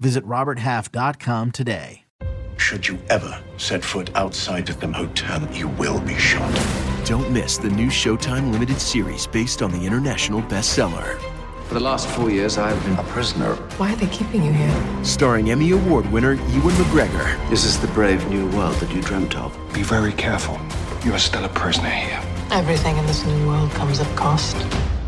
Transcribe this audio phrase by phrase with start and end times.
[0.00, 2.04] Visit RobertHalf.com today.
[2.56, 6.52] Should you ever set foot outside of the hotel, you will be shot.
[7.04, 11.18] Don't miss the new Showtime limited series based on the international bestseller.
[11.66, 13.54] For the last four years, I have been a prisoner.
[13.76, 15.04] Why are they keeping you here?
[15.04, 17.50] Starring Emmy Award winner Ewan McGregor.
[17.50, 19.56] This is the brave new world that you dreamt of.
[19.72, 20.58] Be very careful.
[21.04, 22.20] You are still a prisoner here.
[22.50, 24.56] Everything in this new world comes at cost.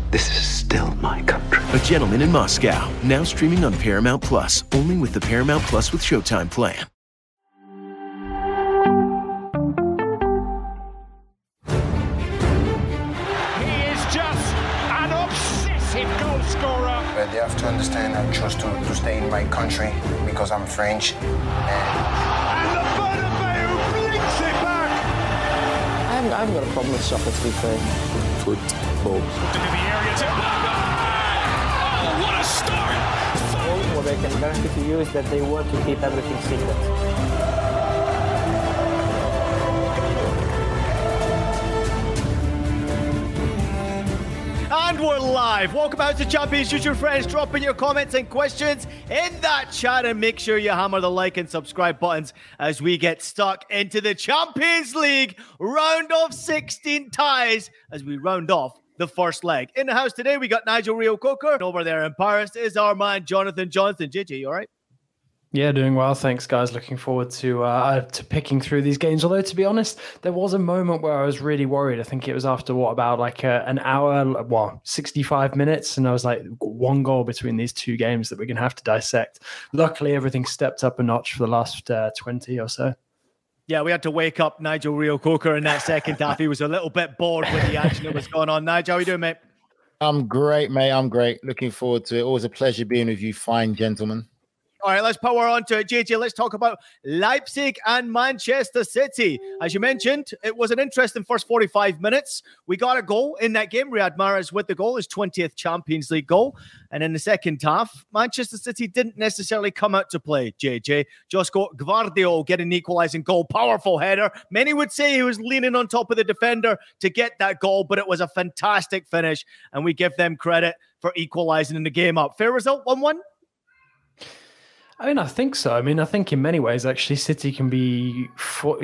[0.09, 1.59] This is still my country.
[1.73, 6.01] A Gentleman in Moscow, now streaming on Paramount Plus, only with the Paramount Plus with
[6.01, 6.87] Showtime plan.
[13.59, 14.55] He is just
[14.95, 17.03] an obsessive goal scorer.
[17.13, 19.93] But they have to understand I chose to, to stay in my country
[20.25, 21.15] because I'm French.
[21.15, 21.27] And
[22.55, 24.89] And the Bernabeu blinks it back.
[26.07, 27.77] I haven't, I haven't got a problem with soccer, to be fair.
[28.45, 28.86] Football.
[28.97, 30.25] Into the area to
[31.99, 32.97] Oh, what a start!
[33.95, 36.75] What I can guarantee to you is that they want to keep everything secret.
[44.69, 45.73] And we're live.
[45.75, 47.27] Welcome out to Champions Future Friends.
[47.27, 51.09] Drop in your comments and questions in that chat and make sure you hammer the
[51.11, 57.11] like and subscribe buttons as we get stuck into the Champions League round of 16
[57.11, 59.69] ties as we round off the first leg.
[59.75, 61.57] In the house today, we got Nigel Reo-Coker.
[61.61, 64.09] Over there in Paris is our man Jonathan Johnson.
[64.09, 64.69] JJ, you all right?
[65.53, 66.13] Yeah, doing well.
[66.13, 66.73] Thanks, guys.
[66.73, 69.23] Looking forward to uh, to picking through these games.
[69.23, 72.01] Although, to be honest, there was a moment where I was really worried.
[72.01, 75.97] I think it was after what about like a, an hour, well, sixty five minutes,
[75.97, 78.83] and I was like, one goal between these two games that we're to have to
[78.83, 79.39] dissect.
[79.71, 82.93] Luckily, everything stepped up a notch for the last uh, twenty or so.
[83.67, 86.39] Yeah, we had to wake up Nigel Reo-Coker in that second half.
[86.39, 88.63] He was a little bit bored with the action that was going on.
[88.63, 89.37] Nigel, how you doing, mate?
[89.99, 90.91] I'm great, mate.
[90.91, 91.43] I'm great.
[91.43, 92.21] Looking forward to it.
[92.21, 94.25] Always a pleasure being with you, fine gentlemen.
[94.83, 95.87] All right, let's power on to it.
[95.87, 99.39] JJ, let's talk about Leipzig and Manchester City.
[99.59, 102.43] As you mentioned, it was an interesting first 45 minutes.
[102.67, 103.91] We got a goal in that game.
[103.91, 106.55] Riyad Mahrez with the goal, his 20th Champions League goal.
[106.91, 111.05] And in the second half, Manchester City didn't necessarily come out to play, JJ.
[111.33, 113.45] Josko Gvardiol getting the equalizing goal.
[113.45, 114.29] Powerful header.
[114.51, 117.83] Many would say he was leaning on top of the defender to get that goal,
[117.83, 119.43] but it was a fantastic finish.
[119.73, 122.37] And we give them credit for equalizing in the game up.
[122.37, 123.19] Fair result, 1 1?
[124.99, 125.75] I mean, I think so.
[125.75, 128.27] I mean, I think in many ways, actually, City can be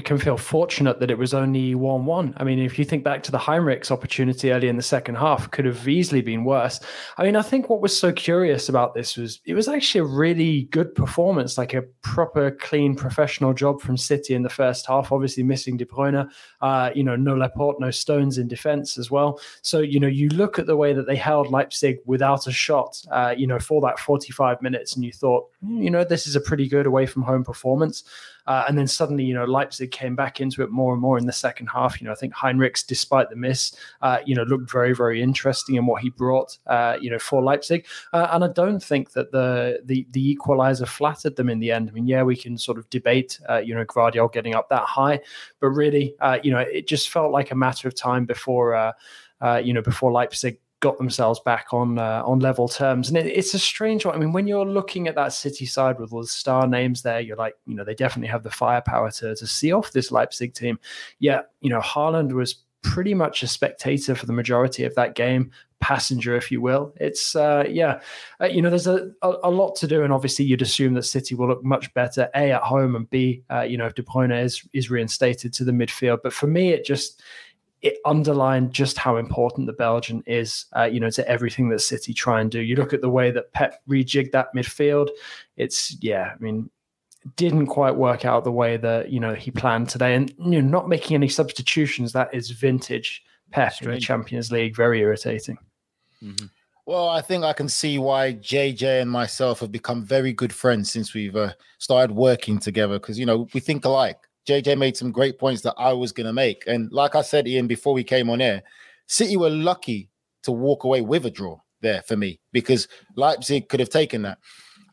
[0.04, 2.36] can feel fortunate that it was only one-one.
[2.38, 5.50] I mean, if you think back to the Henrichs opportunity early in the second half,
[5.50, 6.80] could have easily been worse.
[7.18, 10.06] I mean, I think what was so curious about this was it was actually a
[10.06, 15.12] really good performance, like a proper, clean, professional job from City in the first half.
[15.12, 16.30] Obviously, missing De Bruyne,
[16.62, 19.40] uh, you know, no Laporte, no Stones in defence as well.
[19.64, 23.04] So you know, you look at the way that they held Leipzig without a shot,
[23.10, 26.42] uh, you know, for that forty-five minutes, and you thought, you know this is a
[26.42, 28.04] pretty good away from home performance.
[28.46, 31.26] Uh, and then suddenly, you know, Leipzig came back into it more and more in
[31.26, 32.02] the second half.
[32.02, 35.76] You know, I think Henrichs, despite the miss, uh, you know, looked very, very interesting
[35.76, 37.86] in what he brought, uh, you know, for Leipzig.
[38.12, 41.90] Uh, and I don't think that the the the equaliser flattered them in the end.
[41.90, 44.84] I mean, yeah, we can sort of debate, uh, you know, Gvardiol getting up that
[44.84, 45.22] high,
[45.62, 48.94] but really, uh, you know, it just felt like a matter of time before,
[49.42, 53.08] Uh, you know, before Leipzig got themselves back on uh, on level terms.
[53.08, 54.14] And it, it's a strange one.
[54.14, 57.22] I mean, when you're looking at that City side with all the star names there,
[57.22, 60.54] you're like, you know, they definitely have the firepower to to see off this Leipzig
[60.54, 60.78] team.
[61.20, 65.50] Yeah, you know, Haaland was pretty much a spectator for the majority of that game
[65.80, 68.00] passenger if you will it's uh yeah
[68.40, 71.04] uh, you know there's a, a, a lot to do and obviously you'd assume that
[71.04, 74.02] city will look much better a at home and b uh, you know if de
[74.02, 77.22] bruyne is is reinstated to the midfield but for me it just
[77.84, 82.14] it underlined just how important the Belgian is, uh, you know, to everything that City
[82.14, 82.62] try and do.
[82.62, 85.10] You look at the way that Pep rejigged that midfield.
[85.58, 86.70] It's yeah, I mean,
[87.36, 90.68] didn't quite work out the way that you know he planned today, and you know,
[90.68, 92.14] not making any substitutions.
[92.14, 93.22] That is vintage
[93.52, 94.78] Pep in the Champions League.
[94.78, 95.58] Very irritating.
[96.24, 96.46] Mm-hmm.
[96.86, 100.90] Well, I think I can see why JJ and myself have become very good friends
[100.90, 104.20] since we've uh, started working together because you know we think alike.
[104.48, 106.64] JJ made some great points that I was going to make.
[106.68, 108.64] And like I said, Ian, before we came on air,
[109.08, 110.10] City were lucky
[110.44, 114.40] to walk away with a draw there for me because Leipzig could have taken that.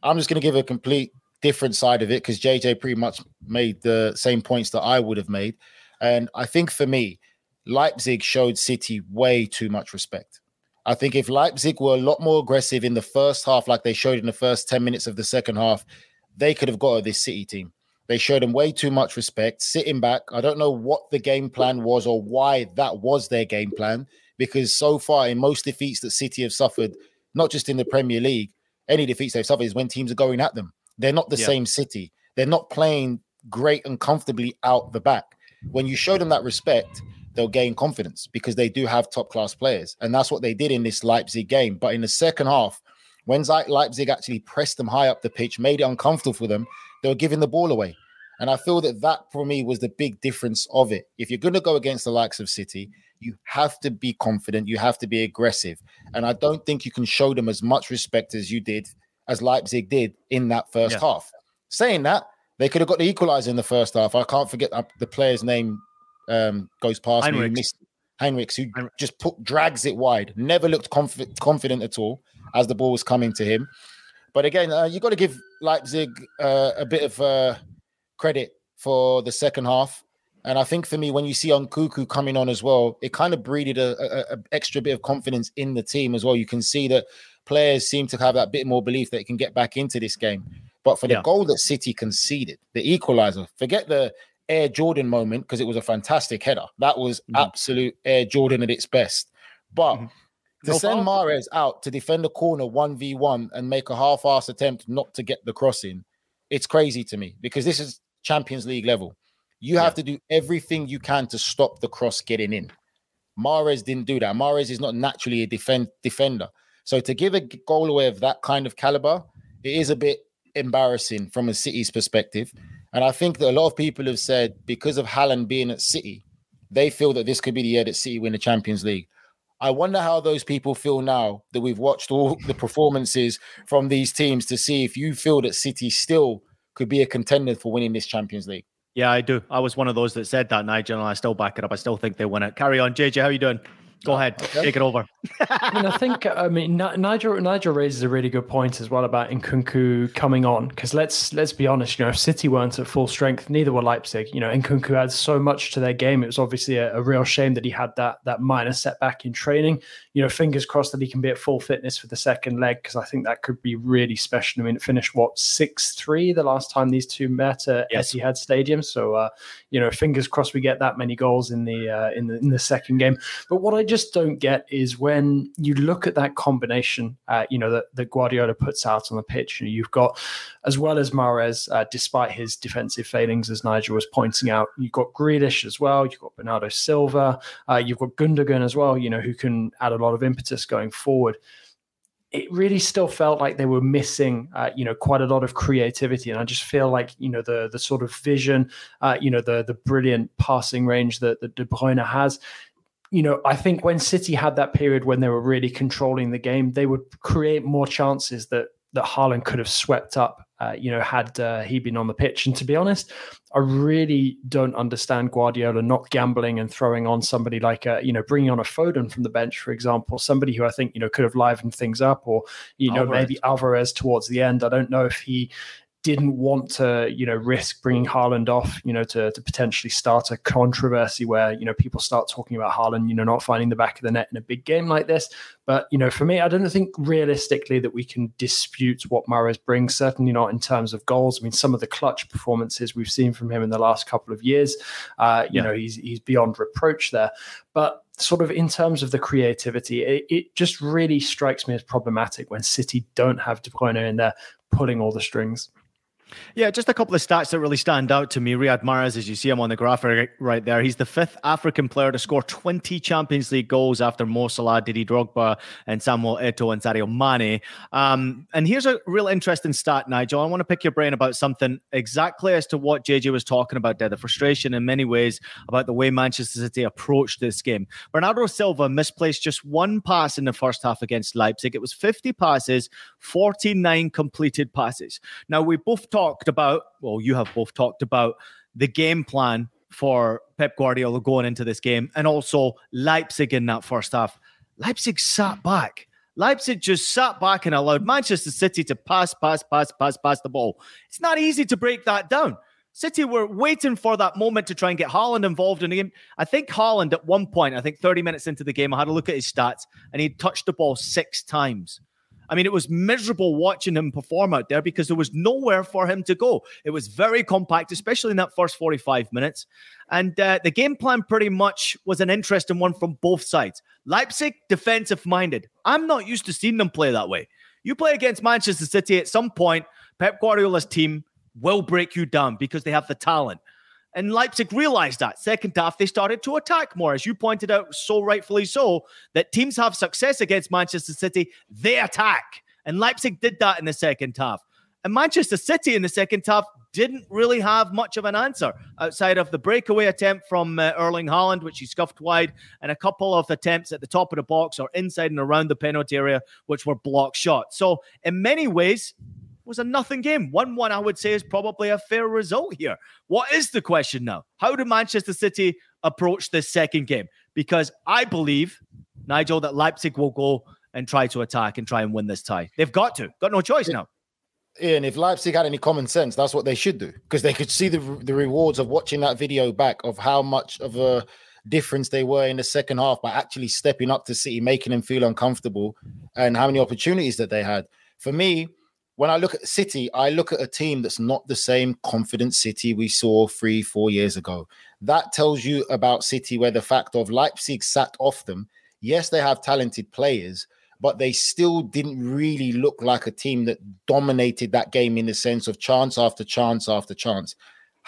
[0.02, 1.12] I'm just going to give a complete
[1.42, 5.16] different side of it because JJ pretty much made the same points that I would
[5.16, 5.56] have made.
[6.00, 7.18] And I think for me,
[7.66, 10.40] Leipzig showed City way too much respect.
[10.86, 13.92] I think if Leipzig were a lot more aggressive in the first half, like they
[13.92, 15.84] showed in the first 10 minutes of the second half,
[16.36, 17.72] they could have got this City team.
[18.10, 20.22] They showed them way too much respect, sitting back.
[20.32, 24.08] I don't know what the game plan was or why that was their game plan,
[24.36, 26.96] because so far in most defeats that City have suffered,
[27.36, 28.50] not just in the Premier League,
[28.88, 30.72] any defeats they've suffered is when teams are going at them.
[30.98, 31.46] They're not the yeah.
[31.46, 32.12] same City.
[32.34, 35.36] They're not playing great and comfortably out the back.
[35.70, 37.02] When you show them that respect,
[37.34, 39.96] they'll gain confidence because they do have top class players.
[40.00, 41.76] And that's what they did in this Leipzig game.
[41.76, 42.82] But in the second half,
[43.26, 46.66] when Leipzig actually pressed them high up the pitch, made it uncomfortable for them,
[47.02, 47.96] they were giving the ball away.
[48.38, 51.04] And I feel that that for me was the big difference of it.
[51.18, 54.66] If you're going to go against the likes of City, you have to be confident,
[54.66, 55.78] you have to be aggressive.
[56.14, 58.88] And I don't think you can show them as much respect as you did,
[59.28, 61.00] as Leipzig did in that first yeah.
[61.00, 61.30] half.
[61.68, 62.24] Saying that,
[62.58, 64.14] they could have got the equalizer in the first half.
[64.14, 65.78] I can't forget the player's name
[66.30, 67.42] um, goes past Henrichs.
[67.42, 67.48] me.
[67.48, 67.76] Who missed,
[68.18, 68.96] Henrichs, who Henrichs.
[68.98, 72.22] just put drags it wide, never looked conf- confident at all
[72.54, 73.68] as the ball was coming to him.
[74.32, 77.56] But again, uh, you got to give Leipzig uh, a bit of uh,
[78.18, 80.04] credit for the second half.
[80.44, 83.34] And I think for me, when you see Nkunku coming on as well, it kind
[83.34, 86.34] of breeded a, a, a, extra bit of confidence in the team as well.
[86.34, 87.06] You can see that
[87.44, 90.16] players seem to have that bit more belief that they can get back into this
[90.16, 90.46] game.
[90.82, 91.22] But for the yeah.
[91.22, 94.14] goal that City conceded, the equalizer, forget the
[94.48, 96.64] Air Jordan moment because it was a fantastic header.
[96.78, 97.36] That was mm-hmm.
[97.36, 99.30] absolute Air Jordan at its best.
[99.74, 100.06] But mm-hmm.
[100.64, 104.48] To no send Mahrez out to defend a corner 1v1 and make a half ass
[104.48, 106.04] attempt not to get the crossing,
[106.50, 109.16] it's crazy to me because this is Champions League level.
[109.60, 109.94] You have yeah.
[109.94, 112.70] to do everything you can to stop the cross getting in.
[113.38, 114.34] Mahrez didn't do that.
[114.34, 116.48] Mahrez is not naturally a defend defender.
[116.84, 119.22] So to give a goal away of that kind of caliber,
[119.62, 120.18] it is a bit
[120.54, 122.52] embarrassing from a City's perspective.
[122.92, 125.80] And I think that a lot of people have said because of Haaland being at
[125.80, 126.24] City,
[126.70, 129.08] they feel that this could be the year that City win the Champions League.
[129.60, 134.12] I wonder how those people feel now that we've watched all the performances from these
[134.12, 136.42] teams to see if you feel that City still
[136.74, 138.64] could be a contender for winning this Champions League.
[138.94, 139.42] Yeah, I do.
[139.50, 141.72] I was one of those that said that, Nigel, and I still back it up.
[141.72, 142.56] I still think they win it.
[142.56, 143.20] Carry on, JJ.
[143.20, 143.60] How are you doing?
[144.04, 144.62] Go ahead, okay.
[144.62, 145.04] take it over.
[145.40, 149.04] I mean, I think I mean Nigel Nigel raises a really good point as well
[149.04, 152.86] about Nkunku coming on because let's let's be honest, you know, if City weren't at
[152.86, 154.28] full strength, neither were Leipzig.
[154.32, 156.22] You know, Nkunku adds so much to their game.
[156.22, 159.34] It was obviously a, a, real shame that he had that that minor setback in
[159.34, 159.82] training.
[160.14, 162.78] You know, fingers crossed that he can be at full fitness for the second leg
[162.82, 164.62] because I think that could be really special.
[164.62, 168.14] I mean, it finished what six three the last time these two met at yes.
[168.14, 168.82] Etihad Stadium.
[168.82, 169.28] So, uh,
[169.68, 172.48] you know, fingers crossed we get that many goals in the uh, in the in
[172.48, 173.18] the second game.
[173.50, 177.58] But what I just don't get is when you look at that combination, uh, you
[177.58, 179.60] know, that, that Guardiola puts out on the pitch.
[179.60, 180.18] You know, you've got,
[180.64, 184.92] as well as Mahrez, uh, despite his defensive failings, as Nigel was pointing out, you've
[184.92, 186.06] got Grealish as well.
[186.06, 187.38] You've got Bernardo Silva.
[187.68, 188.96] Uh, you've got Gundogan as well.
[188.96, 191.36] You know, who can add a lot of impetus going forward
[192.32, 195.54] it really still felt like they were missing, uh, you know, quite a lot of
[195.54, 198.70] creativity, and I just feel like you know the the sort of vision,
[199.00, 202.38] uh, you know, the the brilliant passing range that, that De Bruyne has
[203.10, 206.38] you know, I think when City had that period when they were really controlling the
[206.38, 210.44] game, they would create more chances that that Haaland could have swept up.
[210.58, 212.44] Uh, you know, had uh, he been on the pitch.
[212.44, 213.10] And to be honest,
[213.54, 218.22] I really don't understand Guardiola not gambling and throwing on somebody like a, you know,
[218.22, 221.08] bringing on a Foden from the bench, for example, somebody who I think you know
[221.08, 222.42] could have livened things up, or
[222.76, 223.22] you know Alvarez.
[223.22, 224.62] maybe Alvarez towards the end.
[224.62, 225.50] I don't know if he
[226.02, 230.30] didn't want to, you know, risk bringing Haaland off, you know, to, to potentially start
[230.30, 233.76] a controversy where, you know, people start talking about Haaland, you know, not finding the
[233.76, 235.28] back of the net in a big game like this.
[235.66, 239.58] But, you know, for me, I don't think realistically that we can dispute what Mahrez
[239.62, 241.38] brings, certainly not in terms of goals.
[241.38, 244.32] I mean, some of the clutch performances we've seen from him in the last couple
[244.32, 244.76] of years,
[245.18, 245.68] uh, you yeah.
[245.68, 247.30] know, he's, he's beyond reproach there.
[247.74, 251.82] But sort of in terms of the creativity, it, it, just really strikes me as
[251.82, 254.34] problematic when City don't have De Bruyne in there
[254.70, 255.68] pulling all the strings.
[256.54, 258.52] Yeah, just a couple of stats that really stand out to me.
[258.52, 261.88] Riyad Mahrez, as you see him on the graph right there, he's the fifth African
[261.88, 265.56] player to score 20 Champions League goals after Mo Salah, Didi Drogba,
[265.86, 267.60] and Samuel Eto'o and Sadio Mane.
[267.92, 270.40] Um, and here's a real interesting stat, Nigel.
[270.40, 273.76] I want to pick your brain about something exactly as to what JJ was talking
[273.76, 277.86] about there, the frustration in many ways about the way Manchester City approached this game.
[278.12, 281.74] Bernardo Silva misplaced just one pass in the first half against Leipzig.
[281.74, 285.20] It was 50 passes, 49 completed passes.
[285.48, 288.34] Now, we both talked talked about, well, you have both talked about
[288.74, 293.84] the game plan for Pep Guardiola going into this game and also Leipzig in that
[293.84, 294.38] first half.
[294.78, 299.92] Leipzig sat back Leipzig just sat back and allowed Manchester City to pass, pass, pass,
[299.92, 300.80] pass, pass the ball.
[301.08, 302.56] It's not easy to break that down.
[302.92, 306.12] City were waiting for that moment to try and get Haaland involved in the game.
[306.38, 309.08] I think Haaland at one point, I think 30 minutes into the game, I had
[309.08, 312.00] a look at his stats and he touched the ball six times.
[312.50, 316.08] I mean, it was miserable watching him perform out there because there was nowhere for
[316.08, 316.62] him to go.
[316.84, 319.66] It was very compact, especially in that first 45 minutes.
[320.10, 323.80] And uh, the game plan pretty much was an interesting one from both sides.
[324.04, 325.68] Leipzig, defensive minded.
[325.84, 327.48] I'm not used to seeing them play that way.
[327.84, 329.86] You play against Manchester City at some point,
[330.18, 331.24] Pep Guardiola's team
[331.60, 333.60] will break you down because they have the talent.
[334.14, 335.38] And Leipzig realized that.
[335.38, 337.14] Second half, they started to attack more.
[337.14, 341.98] As you pointed out, so rightfully so, that teams have success against Manchester City, they
[341.98, 342.62] attack.
[342.84, 344.62] And Leipzig did that in the second half.
[345.04, 349.38] And Manchester City in the second half didn't really have much of an answer outside
[349.38, 352.52] of the breakaway attempt from uh, Erling Haaland, which he scuffed wide,
[352.82, 355.68] and a couple of attempts at the top of the box or inside and around
[355.68, 357.78] the penalty area, which were block shots.
[357.78, 359.14] So, in many ways,
[359.64, 360.50] was a nothing game.
[360.50, 362.96] 1 1, I would say, is probably a fair result here.
[363.26, 364.44] What is the question now?
[364.58, 367.26] How do Manchester City approach this second game?
[367.54, 368.78] Because I believe,
[369.26, 370.64] Nigel, that Leipzig will go
[370.94, 372.70] and try to attack and try and win this tie.
[372.76, 374.08] They've got to, got no choice now.
[374.80, 377.70] And if Leipzig had any common sense, that's what they should do because they could
[377.70, 381.24] see the the rewards of watching that video back of how much of a
[381.68, 385.02] difference they were in the second half by actually stepping up to City, making them
[385.02, 385.96] feel uncomfortable,
[386.36, 387.86] and how many opportunities that they had.
[388.18, 388.68] For me,
[389.20, 392.54] when I look at City, I look at a team that's not the same confident
[392.54, 394.66] City we saw three, four years ago.
[395.02, 398.70] That tells you about City, where the fact of Leipzig sat off them.
[399.02, 400.66] Yes, they have talented players,
[401.02, 405.34] but they still didn't really look like a team that dominated that game in the
[405.34, 407.54] sense of chance after chance after chance.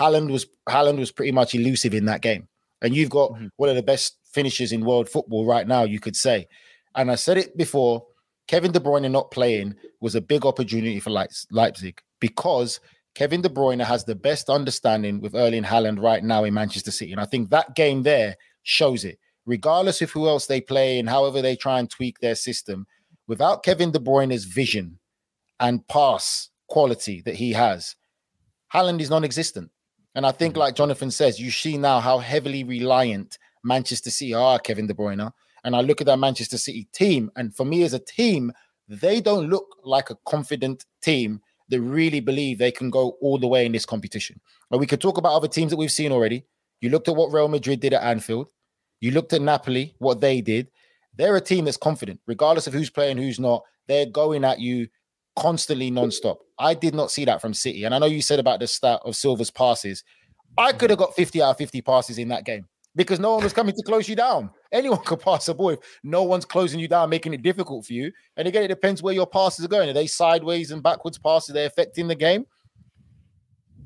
[0.00, 2.48] Haaland was Haaland was pretty much elusive in that game,
[2.80, 3.48] and you've got mm-hmm.
[3.56, 6.48] one of the best finishers in world football right now, you could say.
[6.94, 8.06] And I said it before
[8.48, 11.10] Kevin De Bruyne not playing was a big opportunity for
[11.50, 12.80] Leipzig because
[13.14, 17.12] Kevin De Bruyne has the best understanding with Erling Haaland right now in Manchester City.
[17.12, 19.18] And I think that game there shows it.
[19.44, 22.86] Regardless of who else they play and however they try and tweak their system,
[23.26, 24.98] without Kevin De Bruyne's vision
[25.58, 27.96] and pass quality that he has,
[28.72, 29.70] Haaland is non existent.
[30.14, 30.60] And I think, mm-hmm.
[30.60, 35.32] like Jonathan says, you see now how heavily reliant Manchester City are, Kevin De Bruyne
[35.64, 38.52] and I look at that Manchester City team, and for me as a team,
[38.88, 43.46] they don't look like a confident team that really believe they can go all the
[43.46, 44.40] way in this competition.
[44.70, 46.44] But we could talk about other teams that we've seen already.
[46.80, 48.48] You looked at what Real Madrid did at Anfield.
[49.00, 50.68] You looked at Napoli, what they did.
[51.16, 53.62] They're a team that's confident, regardless of who's playing, who's not.
[53.86, 54.88] They're going at you
[55.36, 56.40] constantly non-stop.
[56.58, 57.84] I did not see that from City.
[57.84, 60.04] And I know you said about the stat of Silva's passes.
[60.58, 63.44] I could have got 50 out of 50 passes in that game because no one
[63.44, 64.50] was coming to close you down.
[64.70, 67.92] Anyone could pass a ball if no one's closing you down, making it difficult for
[67.92, 68.12] you.
[68.36, 69.88] And again, it depends where your passes are going.
[69.88, 71.50] Are they sideways and backwards passes?
[71.50, 72.46] Are they affecting the game?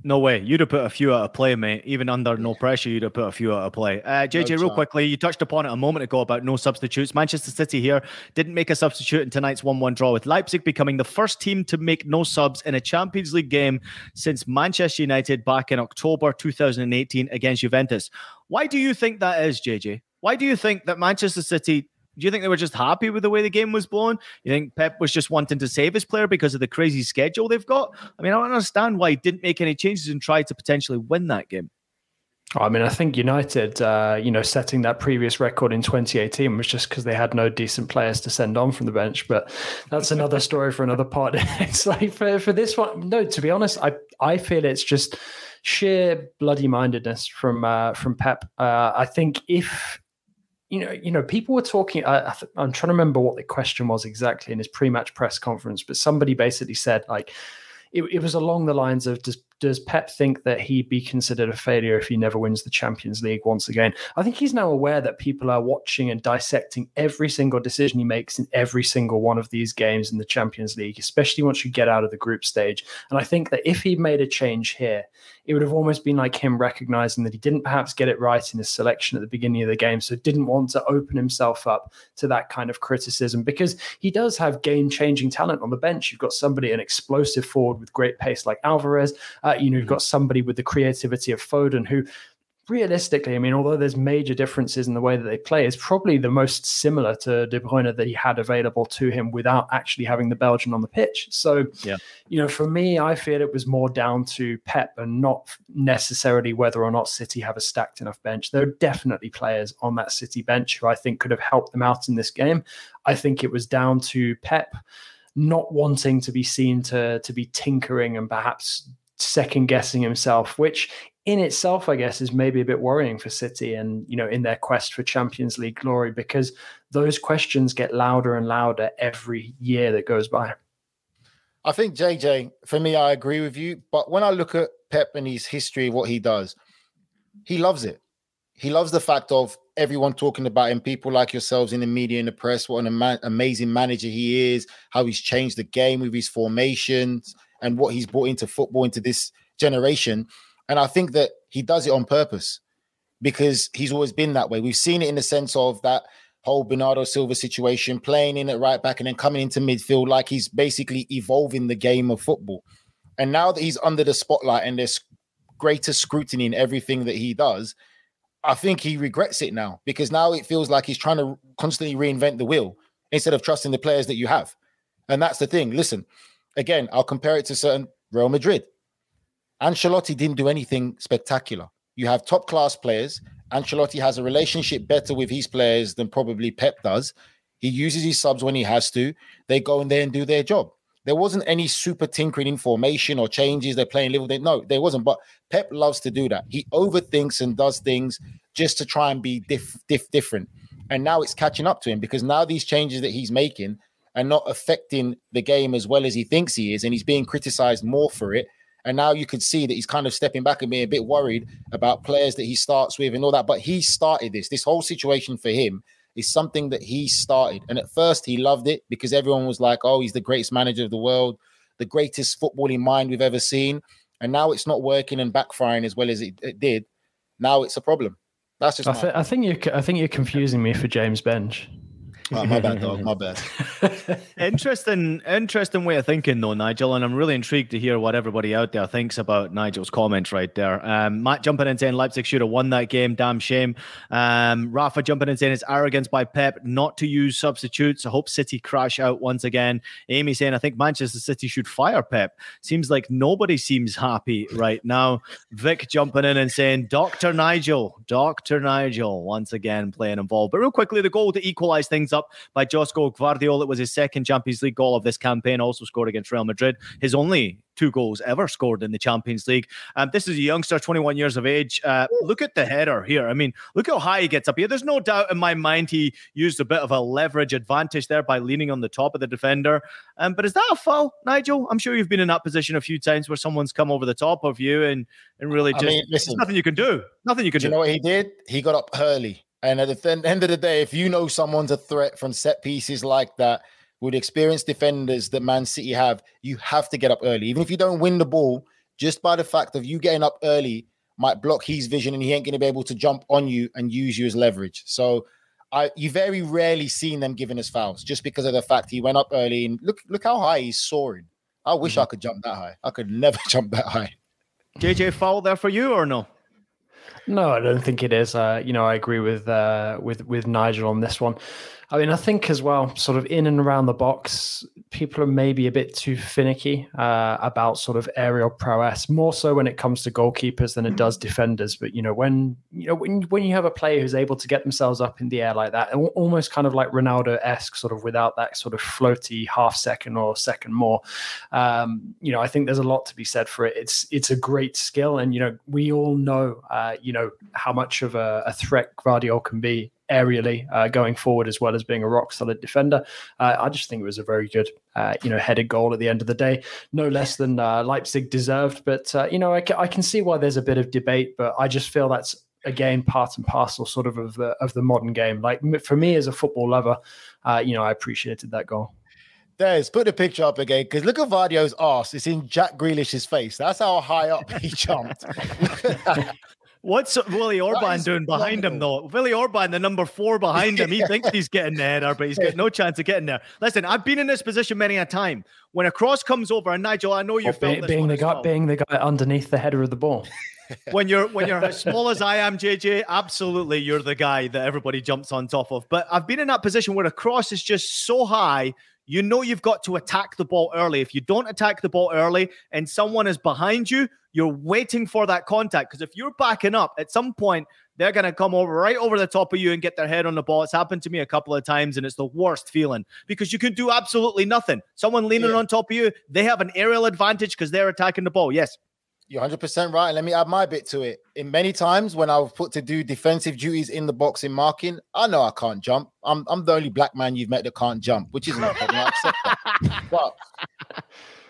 [0.06, 0.40] No way.
[0.40, 1.82] You'd have put a few out of play, mate.
[1.84, 4.00] Even under no pressure, you'd have put a few out of play.
[4.02, 7.12] Uh, JJ, no real quickly, you touched upon it a moment ago about no substitutes.
[7.12, 8.00] Manchester City here
[8.36, 11.64] didn't make a substitute in tonight's 1 1 draw, with Leipzig becoming the first team
[11.64, 13.80] to make no subs in a Champions League game
[14.14, 18.08] since Manchester United back in October 2018 against Juventus.
[18.46, 20.02] Why do you think that is, JJ?
[20.20, 23.22] Why do you think that Manchester City do you think they were just happy with
[23.22, 24.18] the way the game was blown?
[24.44, 27.48] You think Pep was just wanting to save his player because of the crazy schedule
[27.48, 27.94] they've got?
[28.18, 30.98] I mean, I don't understand why he didn't make any changes and try to potentially
[30.98, 31.70] win that game.
[32.54, 36.66] I mean, I think United, uh, you know, setting that previous record in 2018 was
[36.66, 39.26] just because they had no decent players to send on from the bench.
[39.26, 39.52] But
[39.90, 41.34] that's another story for another part.
[41.60, 43.24] it's like for, for this one, no.
[43.24, 45.16] To be honest, I I feel it's just
[45.62, 48.44] sheer bloody mindedness from uh, from Pep.
[48.56, 50.00] Uh, I think if
[50.68, 52.04] you know, you know, people were talking.
[52.04, 55.82] I, am trying to remember what the question was exactly in his pre-match press conference,
[55.82, 57.32] but somebody basically said like
[57.92, 61.48] it, it was along the lines of does does Pep think that he'd be considered
[61.48, 63.94] a failure if he never wins the Champions League once again?
[64.16, 68.04] I think he's now aware that people are watching and dissecting every single decision he
[68.04, 71.70] makes in every single one of these games in the Champions League, especially once you
[71.70, 72.84] get out of the group stage.
[73.10, 75.04] And I think that if he'd made a change here,
[75.46, 78.52] it would have almost been like him recognizing that he didn't perhaps get it right
[78.52, 80.00] in his selection at the beginning of the game.
[80.00, 84.36] So didn't want to open himself up to that kind of criticism because he does
[84.38, 86.10] have game changing talent on the bench.
[86.10, 89.14] You've got somebody, an explosive forward with great pace like Alvarez.
[89.46, 92.04] Uh, you know, you've got somebody with the creativity of Foden who
[92.68, 96.18] realistically, I mean, although there's major differences in the way that they play, is probably
[96.18, 100.28] the most similar to De Bruyne that he had available to him without actually having
[100.28, 101.28] the Belgian on the pitch.
[101.30, 101.96] So, yeah.
[102.28, 106.52] you know, for me, I feel it was more down to Pep and not necessarily
[106.52, 108.50] whether or not City have a stacked enough bench.
[108.50, 111.82] There are definitely players on that City bench who I think could have helped them
[111.82, 112.64] out in this game.
[113.04, 114.74] I think it was down to Pep
[115.38, 118.88] not wanting to be seen to to be tinkering and perhaps
[119.18, 120.90] second guessing himself, which
[121.24, 124.42] in itself, I guess, is maybe a bit worrying for City and you know in
[124.42, 126.52] their quest for Champions League glory because
[126.92, 130.54] those questions get louder and louder every year that goes by.
[131.64, 133.82] I think JJ, for me, I agree with you.
[133.90, 136.54] But when I look at Pep and his history, what he does,
[137.44, 138.00] he loves it.
[138.54, 142.20] He loves the fact of everyone talking about him, people like yourselves in the media
[142.20, 146.00] in the press, what an ama- amazing manager he is, how he's changed the game
[146.00, 150.26] with his formations and what he's brought into football into this generation.
[150.68, 152.60] And I think that he does it on purpose
[153.22, 154.60] because he's always been that way.
[154.60, 156.04] We've seen it in the sense of that
[156.42, 160.28] whole Bernardo Silva situation, playing in it right back and then coming into midfield, like
[160.28, 162.62] he's basically evolving the game of football.
[163.18, 165.00] And now that he's under the spotlight and there's
[165.58, 167.74] greater scrutiny in everything that he does,
[168.44, 171.96] I think he regrets it now because now it feels like he's trying to constantly
[171.96, 172.76] reinvent the wheel
[173.10, 174.54] instead of trusting the players that you have.
[175.08, 175.72] And that's the thing.
[175.72, 176.04] Listen,
[176.56, 178.64] again, I'll compare it to certain Real Madrid.
[179.62, 181.68] Ancelotti didn't do anything spectacular.
[181.96, 183.20] You have top class players.
[183.52, 187.14] Ancelotti has a relationship better with his players than probably Pep does.
[187.58, 189.14] He uses his subs when he has to.
[189.48, 190.70] They go in there and do their job.
[191.06, 193.76] There wasn't any super tinkering in formation or changes.
[193.76, 194.26] They're playing little.
[194.40, 195.04] no, there wasn't.
[195.04, 195.18] But
[195.50, 196.44] Pep loves to do that.
[196.48, 198.18] He overthinks and does things
[198.54, 200.48] just to try and be diff, diff, different.
[200.90, 203.78] And now it's catching up to him because now these changes that he's making
[204.16, 207.26] are not affecting the game as well as he thinks he is, and he's being
[207.26, 208.46] criticized more for it.
[208.84, 211.04] And now you can see that he's kind of stepping back and being a bit
[211.04, 213.46] worried about players that he starts with and all that.
[213.46, 214.48] But he started this.
[214.48, 215.82] This whole situation for him
[216.14, 217.62] is something that he started.
[217.68, 220.84] And at first, he loved it because everyone was like, oh, he's the greatest manager
[220.84, 221.36] of the world,
[221.78, 223.82] the greatest footballing mind we've ever seen.
[224.20, 226.84] And now it's not working and backfiring as well as it, it did.
[227.40, 228.16] Now it's a problem.
[228.60, 228.88] That's just.
[228.88, 229.72] I, th- I think you.
[229.74, 231.66] I think you're confusing me for James Benge.
[232.32, 233.02] Oh, my bad, dog.
[233.02, 233.40] My bad.
[234.38, 236.96] interesting, interesting way of thinking, though, Nigel.
[236.96, 240.52] And I'm really intrigued to hear what everybody out there thinks about Nigel's comments right
[240.56, 240.84] there.
[240.84, 243.14] Um, Matt jumping in saying Leipzig should have won that game.
[243.14, 243.76] Damn shame.
[244.10, 248.04] Um, Rafa jumping in saying it's arrogance by Pep not to use substitutes.
[248.04, 249.80] I hope City crash out once again.
[250.08, 252.38] Amy saying I think Manchester City should fire Pep.
[252.60, 255.22] Seems like nobody seems happy right now.
[255.52, 260.50] Vic jumping in and saying Doctor Nigel, Doctor Nigel once again playing involved.
[260.50, 263.62] But real quickly, the goal to equalise things up by Josko Gvardiol.
[263.62, 266.76] It was his second Champions League goal of this campaign, also scored against Real Madrid.
[267.00, 269.68] His only two goals ever scored in the Champions League.
[269.94, 271.80] Um, this is a youngster, 21 years of age.
[271.84, 273.28] Uh, look at the header here.
[273.28, 274.66] I mean, look how high he gets up here.
[274.66, 278.22] There's no doubt in my mind he used a bit of a leverage advantage there
[278.22, 279.82] by leaning on the top of the defender.
[280.16, 281.68] Um, but is that a foul, Nigel?
[281.70, 284.14] I'm sure you've been in that position a few times where someone's come over the
[284.14, 285.06] top of you and
[285.38, 287.02] and really just I mean, listen, nothing you can do.
[287.26, 287.66] Nothing you can do.
[287.66, 288.30] You know what he did?
[288.48, 289.45] He got up early.
[289.66, 292.62] And at the end of the day, if you know someone's a threat from set
[292.62, 293.62] pieces like that,
[294.00, 297.48] with experienced defenders that Man City have, you have to get up early.
[297.48, 298.64] Even if you don't win the ball,
[298.96, 300.86] just by the fact of you getting up early
[301.18, 303.68] might block his vision and he ain't going to be able to jump on you
[303.74, 304.84] and use you as leverage.
[304.86, 305.26] So
[305.72, 309.00] I you very rarely seen them giving us fouls just because of the fact he
[309.00, 311.26] went up early and look look how high he's soaring.
[311.64, 312.02] I wish mm-hmm.
[312.02, 312.76] I could jump that high.
[312.84, 314.12] I could never jump that high.
[314.78, 316.26] JJ foul there for you or no?
[317.26, 318.34] No, I don't think it is.
[318.34, 321.36] Uh, you know, I agree with uh, with with Nigel on this one.
[321.88, 325.26] I mean, I think as well, sort of in and around the box, people are
[325.28, 329.76] maybe a bit too finicky uh, about sort of aerial prowess, more so when it
[329.76, 331.76] comes to goalkeepers than it does defenders.
[331.76, 334.48] But you know, when you know when when you have a player who's able to
[334.48, 337.92] get themselves up in the air like that, almost kind of like Ronaldo esque, sort
[337.92, 341.00] of without that sort of floaty half second or second more,
[341.52, 343.76] um, you know, I think there's a lot to be said for it.
[343.76, 347.72] It's it's a great skill, and you know, we all know, uh, you know, how
[347.72, 351.84] much of a, a threat Gvardiol can be aerially uh, going forward as well as
[351.84, 353.04] being a rock solid defender.
[353.38, 355.98] Uh, I just think it was a very good, uh, you know, headed goal at
[355.98, 356.62] the end of the day.
[356.92, 360.38] No less than uh, Leipzig deserved, but uh, you know, I, I, can see why
[360.38, 364.06] there's a bit of debate, but I just feel that's again part and parcel sort
[364.06, 365.40] of of the of the modern game.
[365.40, 366.96] Like for me as a football lover,
[367.44, 368.92] uh, you know, I appreciated that goal.
[369.58, 372.12] There's put the picture up again because look at Gvardiol's ass.
[372.12, 373.56] It's in Jack Grealish's face.
[373.56, 375.24] That's how high up he jumped.
[376.86, 379.06] What's Willi Orban doing behind him, though?
[379.06, 382.38] Willi Orban, the number four behind him, he thinks he's getting the header, but he's
[382.38, 383.40] got no chance of getting there.
[383.60, 385.44] Listen, I've been in this position many a time.
[385.72, 388.34] When a cross comes over, and Nigel, I know you felt being, being the guy,
[388.34, 388.42] well.
[388.42, 390.28] being the guy underneath the header of the ball.
[390.92, 394.64] when you're when you're as small as I am, JJ, absolutely, you're the guy that
[394.64, 395.88] everybody jumps on top of.
[395.88, 398.74] But I've been in that position where a cross is just so high
[399.06, 401.00] you know you've got to attack the ball early.
[401.00, 405.26] If you don't attack the ball early and someone is behind you, you're waiting for
[405.26, 405.90] that contact.
[405.90, 409.18] Because if you're backing up, at some point, they're going to come over right over
[409.18, 410.62] the top of you and get their head on the ball.
[410.62, 413.58] It's happened to me a couple of times, and it's the worst feeling because you
[413.58, 414.82] can do absolutely nothing.
[414.94, 415.56] Someone leaning yeah.
[415.56, 418.52] on top of you, they have an aerial advantage because they're attacking the ball.
[418.52, 418.76] Yes.
[419.28, 420.10] You're 100% right.
[420.10, 421.18] And let me add my bit to it.
[421.34, 424.52] In many times when I was put to do defensive duties in the box in
[424.52, 426.10] marking, I know I can't jump.
[426.22, 428.98] I'm, I'm the only black man you've met that can't jump, which isn't a problem.
[428.98, 430.02] I accept that.
[430.10, 430.36] But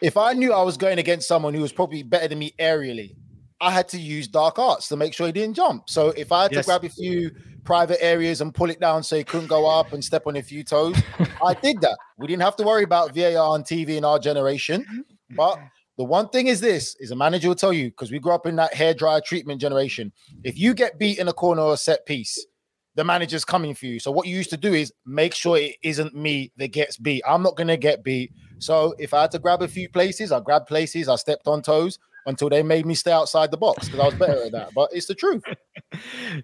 [0.01, 3.15] if I knew I was going against someone who was probably better than me aerially,
[3.61, 5.89] I had to use dark arts to make sure he didn't jump.
[5.89, 6.65] So if I had yes.
[6.65, 7.31] to grab a few
[7.65, 10.43] private areas and pull it down so he couldn't go up and step on a
[10.43, 10.97] few toes,
[11.45, 11.99] I did that.
[12.19, 15.05] We didn't have to worry about VAR on TV in our generation.
[15.31, 15.59] But
[15.97, 18.47] the one thing is this: is a manager will tell you because we grew up
[18.47, 20.13] in that hair dryer treatment generation.
[20.45, 22.47] If you get beat in a corner or a set piece,
[22.95, 23.99] the manager's coming for you.
[23.99, 27.23] So what you used to do is make sure it isn't me that gets beat.
[27.27, 28.33] I'm not gonna get beat.
[28.59, 31.63] So if I had to grab a few places, I grabbed places, I stepped on
[31.63, 34.75] toes until they made me stay outside the box because I was better at that.
[34.75, 35.43] But it's the truth.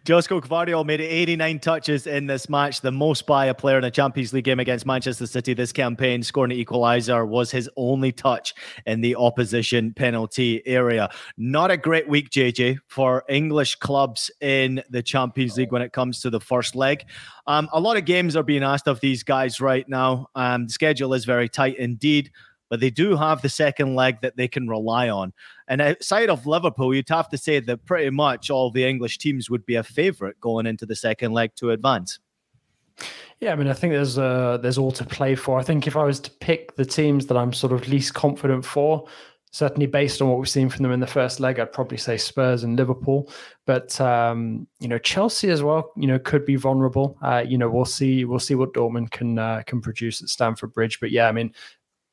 [0.04, 3.90] Josko Gvardiol made 89 touches in this match, the most by a player in a
[3.90, 6.22] Champions League game against Manchester City this campaign.
[6.22, 8.54] Scoring an equaliser was his only touch
[8.86, 11.10] in the opposition penalty area.
[11.36, 16.20] Not a great week, JJ, for English clubs in the Champions League when it comes
[16.20, 17.04] to the first leg.
[17.46, 20.28] Um, a lot of games are being asked of these guys right now.
[20.34, 22.30] Um, the schedule is very tight indeed
[22.72, 25.34] but they do have the second leg that they can rely on.
[25.68, 29.50] And outside of Liverpool, you'd have to say that pretty much all the English teams
[29.50, 32.18] would be a favourite going into the second leg to advance.
[33.40, 35.58] Yeah, I mean, I think there's uh, there's all to play for.
[35.58, 38.64] I think if I was to pick the teams that I'm sort of least confident
[38.64, 39.06] for,
[39.50, 42.16] certainly based on what we've seen from them in the first leg, I'd probably say
[42.16, 43.30] Spurs and Liverpool.
[43.66, 47.18] But um, you know, Chelsea as well, you know, could be vulnerable.
[47.20, 50.72] Uh, you know, we'll see we'll see what Dortmund can uh, can produce at Stamford
[50.72, 51.00] Bridge.
[51.00, 51.52] But yeah, I mean,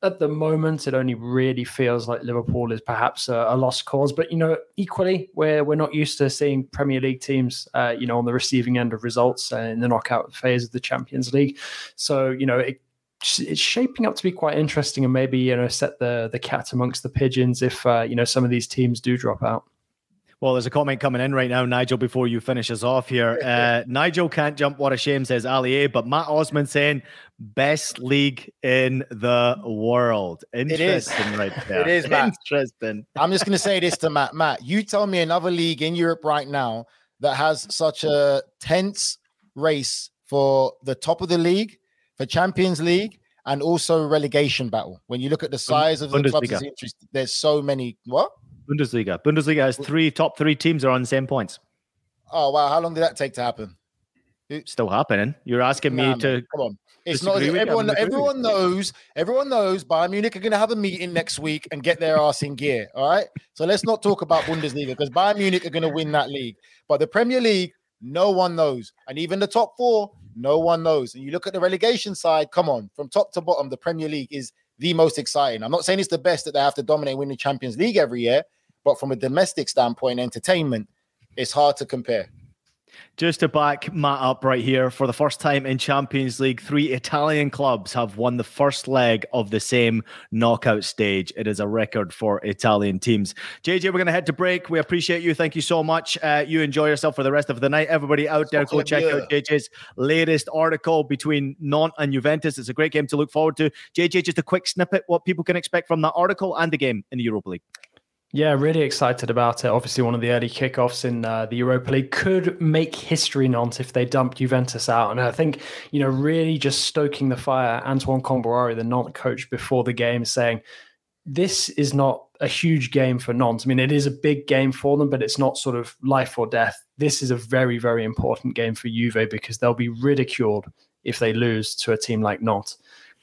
[0.02, 4.12] at the moment, it only really feels like Liverpool is perhaps a, a, lost cause.
[4.12, 8.06] But you know, equally, we're we're not used to seeing Premier League teams, uh, you
[8.06, 11.34] know, on the receiving end of results uh, in the knockout phase of the Champions
[11.34, 11.58] League.
[11.96, 12.80] So you know, it,
[13.20, 16.72] it's shaping up to be quite interesting, and maybe you know, set the the cat
[16.72, 19.64] amongst the pigeons if uh, you know some of these teams do drop out.
[20.40, 23.38] Well, there's a comment coming in right now, Nigel, before you finish us off here.
[23.50, 24.78] Uh, Nigel can't jump.
[24.78, 25.86] What a shame, says Ali A.
[25.88, 27.02] But Matt Osman saying
[27.38, 30.44] best league in the world.
[30.54, 31.80] Interesting, right there.
[31.80, 32.34] It is, Matt.
[32.46, 33.04] Interesting.
[33.16, 34.34] I'm just going to say this to Matt.
[34.34, 36.86] Matt, you tell me another league in Europe right now
[37.20, 39.18] that has such a tense
[39.56, 41.76] race for the top of the league,
[42.16, 45.00] for Champions League, and also relegation battle.
[45.08, 46.58] When you look at the size of the Bundesliga.
[46.58, 47.98] clubs, there's so many.
[48.06, 48.30] What?
[48.70, 49.18] Bundesliga.
[49.22, 51.58] Bundesliga has three top three teams are on the same points.
[52.32, 52.68] Oh wow!
[52.68, 53.76] How long did that take to happen?
[54.66, 55.34] Still happening.
[55.44, 56.78] You're asking nah, me to come on.
[57.06, 57.90] It's not everyone.
[57.96, 58.92] Everyone knows.
[59.16, 59.84] Everyone knows.
[59.84, 62.56] Bayern Munich are going to have a meeting next week and get their ass in
[62.56, 62.88] gear.
[62.94, 63.26] All right.
[63.54, 66.56] So let's not talk about Bundesliga because Bayern Munich are going to win that league.
[66.88, 71.14] But the Premier League, no one knows, and even the top four, no one knows.
[71.14, 72.50] And you look at the relegation side.
[72.50, 75.62] Come on, from top to bottom, the Premier League is the most exciting.
[75.62, 77.96] I'm not saying it's the best that they have to dominate, win the Champions League
[77.96, 78.42] every year,
[78.84, 80.88] but from a domestic standpoint, entertainment,
[81.36, 82.28] it's hard to compare.
[83.16, 86.92] Just to back Matt up right here, for the first time in Champions League, three
[86.92, 91.32] Italian clubs have won the first leg of the same knockout stage.
[91.36, 93.34] It is a record for Italian teams.
[93.62, 94.70] JJ, we're going to head to break.
[94.70, 95.34] We appreciate you.
[95.34, 96.16] Thank you so much.
[96.22, 97.88] Uh, you enjoy yourself for the rest of the night.
[97.88, 102.58] Everybody out there, go check out JJ's latest article between Nantes and Juventus.
[102.58, 103.70] It's a great game to look forward to.
[103.94, 107.04] JJ, just a quick snippet what people can expect from that article and the game
[107.12, 107.62] in the Europa League.
[108.32, 109.68] Yeah, really excited about it.
[109.68, 113.80] Obviously, one of the early kickoffs in uh, the Europa League could make history not
[113.80, 115.10] if they dump Juventus out.
[115.10, 117.82] And I think, you know, really just stoking the fire.
[117.84, 120.60] Antoine Kombouaré, the Nantes coach, before the game, saying
[121.26, 123.66] this is not a huge game for Nantes.
[123.66, 126.38] I mean, it is a big game for them, but it's not sort of life
[126.38, 126.76] or death.
[126.98, 130.66] This is a very, very important game for Juve because they'll be ridiculed
[131.02, 132.78] if they lose to a team like Nantes.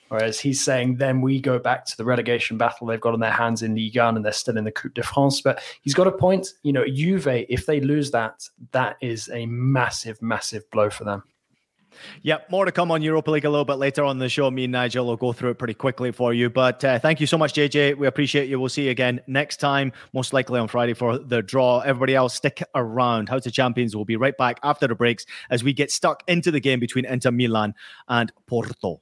[0.09, 3.31] Whereas he's saying then we go back to the relegation battle they've got on their
[3.31, 5.41] hands in Ligue 1 and they're still in the Coupe de France.
[5.41, 6.47] But he's got a point.
[6.63, 11.23] You know, Juve, if they lose that, that is a massive, massive blow for them.
[12.21, 14.49] Yep, more to come on Europa League a little bit later on the show.
[14.51, 16.49] Me and Nigel will go through it pretty quickly for you.
[16.49, 17.97] But uh, thank you so much, JJ.
[17.97, 18.59] We appreciate you.
[18.59, 21.79] We'll see you again next time, most likely on Friday for the draw.
[21.79, 23.29] Everybody else, stick around.
[23.29, 26.51] House of Champions will be right back after the breaks as we get stuck into
[26.51, 27.73] the game between Inter Milan
[28.07, 29.01] and Porto.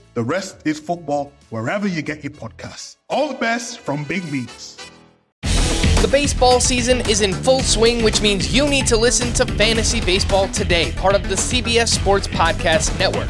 [0.13, 2.97] The Rest is Football wherever you get your podcasts.
[3.09, 4.75] All the best from Big Meats.
[5.41, 10.01] The baseball season is in full swing, which means you need to listen to Fantasy
[10.01, 13.29] Baseball Today, part of the CBS Sports Podcast Network.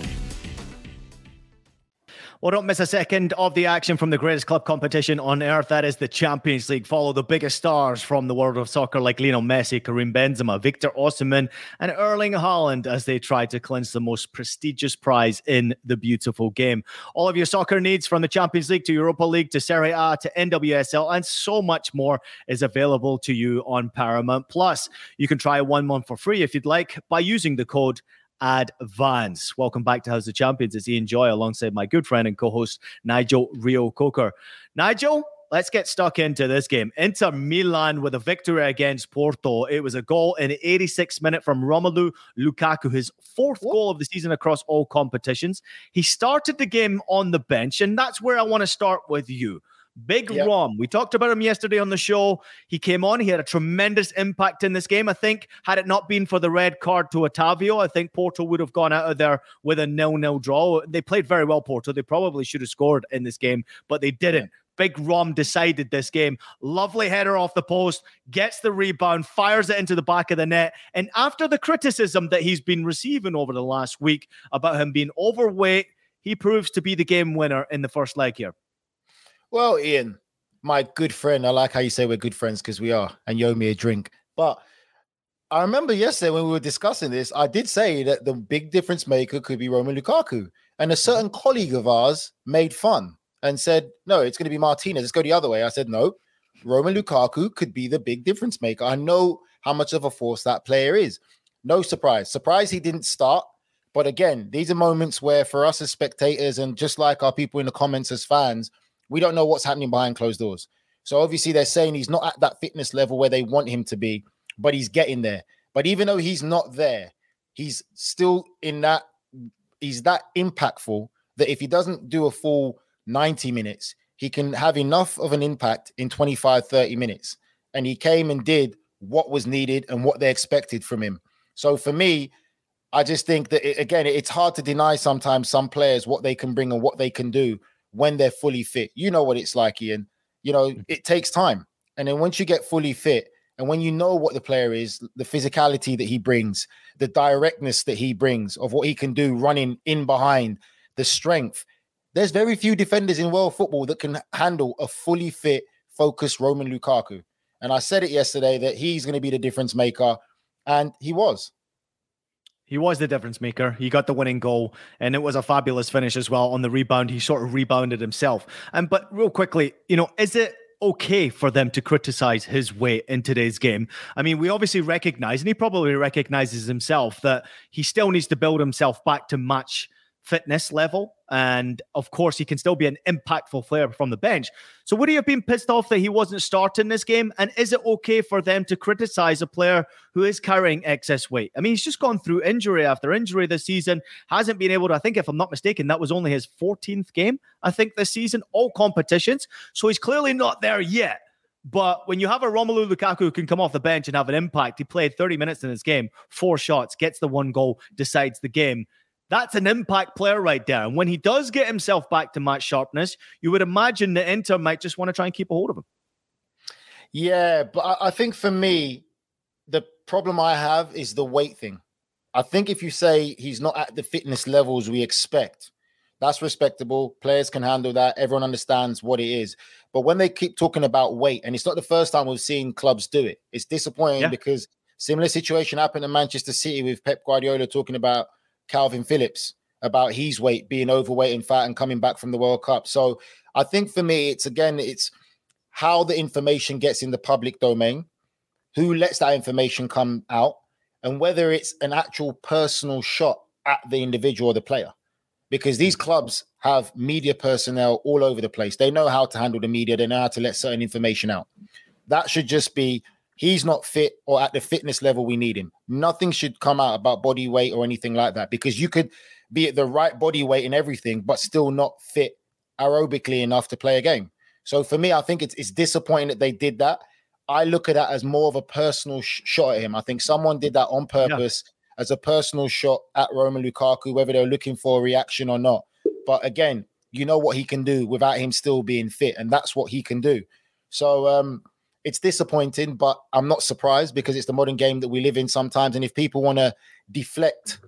[2.41, 5.67] Well, don't miss a second of the action from the greatest club competition on earth.
[5.67, 6.87] That is the Champions League.
[6.87, 10.89] Follow the biggest stars from the world of soccer like Lionel Messi, Karim Benzema, Victor
[10.97, 11.49] Osimhen,
[11.79, 16.49] and Erling Haaland as they try to clinch the most prestigious prize in the beautiful
[16.49, 16.83] game.
[17.13, 20.17] All of your soccer needs from the Champions League to Europa League to Serie A
[20.19, 24.89] to NWSL and so much more is available to you on Paramount Plus.
[25.19, 28.01] You can try one month for free if you'd like by using the code
[28.41, 29.57] advance.
[29.57, 30.75] Welcome back to House of Champions.
[30.75, 34.33] It's Ian Joy alongside my good friend and co-host Nigel Reo-Coker.
[34.75, 36.91] Nigel, let's get stuck into this game.
[36.97, 39.65] Inter Milan with a victory against Porto.
[39.65, 43.99] It was a goal in the 86th minute from Romelu Lukaku, his fourth goal of
[43.99, 45.61] the season across all competitions.
[45.91, 49.29] He started the game on the bench, and that's where I want to start with
[49.29, 49.61] you.
[50.05, 50.47] Big yep.
[50.47, 50.77] Rom.
[50.77, 52.41] We talked about him yesterday on the show.
[52.67, 53.19] He came on.
[53.19, 55.09] He had a tremendous impact in this game.
[55.09, 58.43] I think had it not been for the red card to Otavio, I think Porto
[58.43, 60.81] would have gone out of there with a nil-nil draw.
[60.87, 61.91] They played very well, Porto.
[61.91, 64.49] They probably should have scored in this game, but they didn't.
[64.77, 66.37] Big Rom decided this game.
[66.61, 70.45] Lovely header off the post, gets the rebound, fires it into the back of the
[70.45, 70.73] net.
[70.93, 75.11] And after the criticism that he's been receiving over the last week about him being
[75.17, 75.87] overweight,
[76.21, 78.55] he proves to be the game winner in the first leg here.
[79.51, 80.17] Well, Ian,
[80.63, 83.37] my good friend, I like how you say we're good friends because we are, and
[83.37, 84.09] you owe me a drink.
[84.37, 84.57] But
[85.51, 89.07] I remember yesterday when we were discussing this, I did say that the big difference
[89.07, 90.47] maker could be Romelu Lukaku.
[90.79, 91.41] And a certain mm-hmm.
[91.41, 95.03] colleague of ours made fun and said, no, it's going to be Martinez.
[95.03, 95.63] Let's go the other way.
[95.63, 96.13] I said, no,
[96.63, 98.85] Romelu Lukaku could be the big difference maker.
[98.85, 101.19] I know how much of a force that player is.
[101.65, 102.31] No surprise.
[102.31, 103.43] Surprise he didn't start.
[103.93, 107.59] But again, these are moments where for us as spectators and just like our people
[107.59, 108.71] in the comments as fans,
[109.11, 110.69] we don't know what's happening behind closed doors.
[111.03, 113.97] So obviously they're saying he's not at that fitness level where they want him to
[113.97, 114.23] be,
[114.57, 115.43] but he's getting there.
[115.73, 117.11] But even though he's not there,
[117.53, 119.03] he's still in that
[119.81, 124.77] he's that impactful that if he doesn't do a full 90 minutes, he can have
[124.77, 127.35] enough of an impact in 25 30 minutes.
[127.73, 131.19] And he came and did what was needed and what they expected from him.
[131.55, 132.31] So for me,
[132.93, 136.35] I just think that it, again, it's hard to deny sometimes some players what they
[136.35, 137.59] can bring and what they can do
[137.91, 138.91] when they're fully fit.
[138.95, 140.07] You know what it's like, Ian.
[140.43, 140.83] You know, mm.
[140.87, 141.65] it takes time.
[141.97, 144.99] And then once you get fully fit, and when you know what the player is,
[145.15, 149.35] the physicality that he brings, the directness that he brings of what he can do
[149.35, 150.57] running in behind,
[150.95, 151.63] the strength,
[152.13, 156.79] there's very few defenders in world football that can handle a fully fit, focused Romelu
[156.79, 157.23] Lukaku.
[157.61, 160.17] And I said it yesterday that he's going to be the difference maker.
[160.65, 161.51] And he was.
[162.71, 163.71] He was the difference maker.
[163.71, 166.69] He got the winning goal, and it was a fabulous finish as well on the
[166.69, 167.09] rebound.
[167.09, 168.47] He sort of rebounded himself.
[168.71, 173.03] And but real quickly, you know, is it okay for them to criticize his weight
[173.09, 173.89] in today's game?
[174.15, 178.37] I mean, we obviously recognize, and he probably recognizes himself that he still needs to
[178.37, 179.89] build himself back to match
[180.23, 181.15] fitness level.
[181.29, 184.49] And of course, he can still be an impactful player from the bench.
[184.83, 187.31] So, would he have been pissed off that he wasn't starting this game?
[187.37, 191.51] And is it okay for them to criticize a player who is carrying excess weight?
[191.55, 194.93] I mean, he's just gone through injury after injury this season, hasn't been able to,
[194.93, 198.09] I think, if I'm not mistaken, that was only his 14th game, I think, this
[198.09, 199.47] season, all competitions.
[199.73, 201.21] So, he's clearly not there yet.
[201.63, 204.29] But when you have a Romelu Lukaku who can come off the bench and have
[204.29, 207.79] an impact, he played 30 minutes in this game, four shots, gets the one goal,
[207.95, 208.87] decides the game.
[209.31, 210.83] That's an impact player right there.
[210.83, 214.57] And when he does get himself back to match sharpness, you would imagine that Inter
[214.57, 215.85] might just want to try and keep a hold of him.
[217.13, 219.05] Yeah, but I think for me,
[219.69, 221.79] the problem I have is the weight thing.
[222.33, 225.71] I think if you say he's not at the fitness levels we expect,
[226.19, 227.15] that's respectable.
[227.21, 228.17] Players can handle that.
[228.17, 229.55] Everyone understands what it is.
[229.93, 232.73] But when they keep talking about weight, and it's not the first time we've seen
[232.73, 234.27] clubs do it, it's disappointing yeah.
[234.27, 234.67] because
[234.97, 238.27] similar situation happened in Manchester City with Pep Guardiola talking about
[238.71, 242.63] Kalvin Phillips, about his weight being overweight and fat and coming back from the World
[242.63, 242.87] Cup.
[242.87, 243.19] So
[243.55, 245.11] I think for me, it's again, it's
[245.71, 248.05] how the information gets in the public domain,
[248.75, 250.55] who lets that information come out,
[251.03, 254.91] and whether it's an actual personal shot at the individual or the player.
[255.49, 255.99] Because these mm.
[255.99, 258.75] clubs have media personnel all over the place.
[258.75, 261.47] They know how to handle the media, they know how to let certain information out.
[262.07, 263.03] That should just be
[263.41, 265.71] he's not fit or at the fitness level we need him.
[265.87, 269.09] Nothing should come out about body weight or anything like that because you could
[269.51, 272.33] be at the right body weight and everything, but still not fit
[272.79, 274.29] aerobically enough to play a game.
[274.63, 276.99] So for me, I think it's, it's disappointing that they did that.
[277.49, 279.95] I look at that as more of a personal sh- shot at him.
[279.95, 282.01] I think someone did that on purpose yeah.
[282.01, 285.81] as a personal shot at Romelu Lukaku, whether they're looking for a reaction or not.
[286.27, 289.75] But again, you know what he can do without him still being fit, and that's
[289.75, 290.43] what he can do.
[290.91, 291.63] So um,
[292.03, 295.47] it's disappointing, but I'm not surprised because it's the modern game that we live in
[295.47, 295.95] sometimes.
[295.95, 296.73] And if people want to
[297.11, 297.79] deflect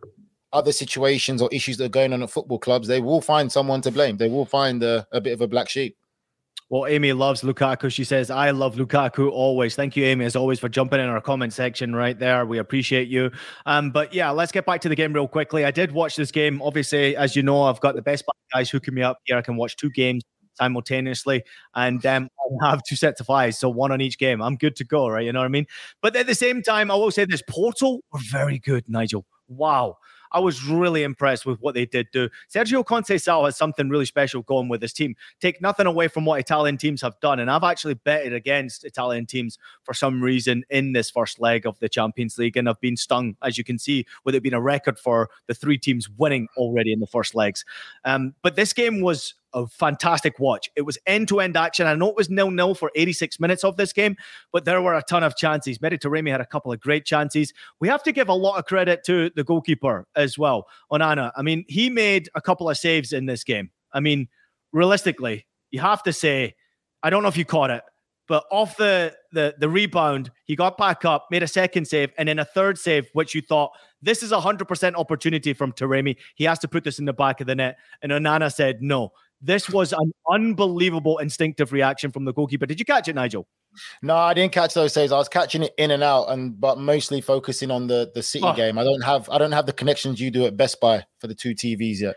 [0.52, 3.82] other situations or issues that are going on at football clubs, they will find someone
[3.82, 4.17] to blame.
[4.17, 5.97] They will find a, a bit of a black sheep.
[6.69, 7.91] Well, Amy loves Lukaku.
[7.91, 9.76] She says, I love Lukaku always.
[9.76, 12.45] Thank you, Amy, as always, for jumping in our comment section right there.
[12.45, 13.32] We appreciate you.
[13.65, 15.65] Um, but yeah, let's get back to the game real quickly.
[15.65, 16.62] I did watch this game.
[16.62, 18.23] Obviously, as you know, I've got the best
[18.54, 19.38] guys hooking me up here.
[19.38, 20.23] I can watch two games
[20.56, 21.44] simultaneously
[21.76, 22.30] and um,
[22.62, 24.42] I have two sets of eyes, so one on each game.
[24.42, 25.26] I'm good to go, right?
[25.26, 25.68] You know what I mean?
[26.02, 29.26] But at the same time, I will say this Porto were very good, Nigel.
[29.48, 29.98] Wow.
[30.34, 32.28] I was really impressed with what they did do.
[32.54, 35.16] Sergio Conceição has something really special going with his team.
[35.39, 39.28] Take nothing away from what Italian teams have done, and I've actually betted against Italian
[39.28, 42.98] teams for some reason in this first leg of the Champions League, and I've been
[42.98, 46.48] stung, as you can see, with it being a record for the three teams winning
[46.58, 47.63] already in the first legs.
[48.04, 50.70] Um, but this game was a fantastic watch.
[50.76, 51.88] It was end to end action.
[51.88, 54.16] I know it was nil nil for 86 minutes of this game,
[54.52, 55.78] but there were a ton of chances.
[55.78, 57.54] Taremi had a couple of great chances.
[57.80, 61.32] We have to give a lot of credit to the goalkeeper as well, Onana.
[61.36, 63.72] I mean, he made a couple of saves in this game.
[63.94, 64.28] I mean,
[64.72, 66.56] realistically, you have to say,
[67.02, 67.84] I don't know if you caught it,
[68.28, 72.30] but off the, the the rebound, he got back up, made a second save, and
[72.30, 76.16] then a third save, which you thought this is a hundred percent opportunity from Taremi.
[76.36, 77.78] He has to put this in the back of the net.
[78.02, 79.12] And Onana said, No,
[79.43, 82.65] this was an unbelievable instinctive reaction from the goalkeeper.
[82.65, 83.47] Did you catch it, Nigel?
[84.01, 85.12] No, I didn't catch those saves.
[85.12, 88.45] I was catching it in and out, and but mostly focusing on the the City
[88.45, 88.56] oh.
[88.56, 88.77] game.
[88.77, 91.36] I don't have I don't have the connections you do at Best Buy for the
[91.36, 92.15] two TVs yet.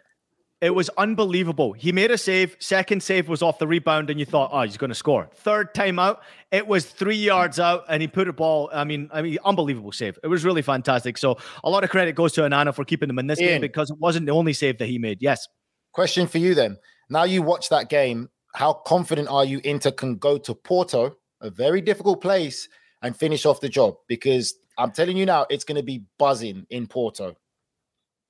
[0.63, 1.75] It was unbelievable.
[1.75, 2.57] He made a save.
[2.61, 5.29] Second save was off the rebound, and you thought, oh, he's going to score.
[5.35, 8.71] Third time out, it was three yards out, and he put a ball.
[8.73, 10.19] I mean, I mean, unbelievable save.
[10.23, 11.19] It was really fantastic.
[11.19, 13.51] So a lot of credit goes to Onana for keeping them in this Ian.
[13.51, 15.19] game because it wasn't the only save that he made.
[15.21, 15.47] Yes.
[15.93, 16.79] Question for you then.
[17.09, 18.31] Now you watch that game.
[18.55, 22.69] How confident are you Inter can go to Porto, a very difficult place,
[23.03, 23.97] and finish off the job?
[24.09, 27.37] Because I'm telling you now, it's going to be buzzing in Porto.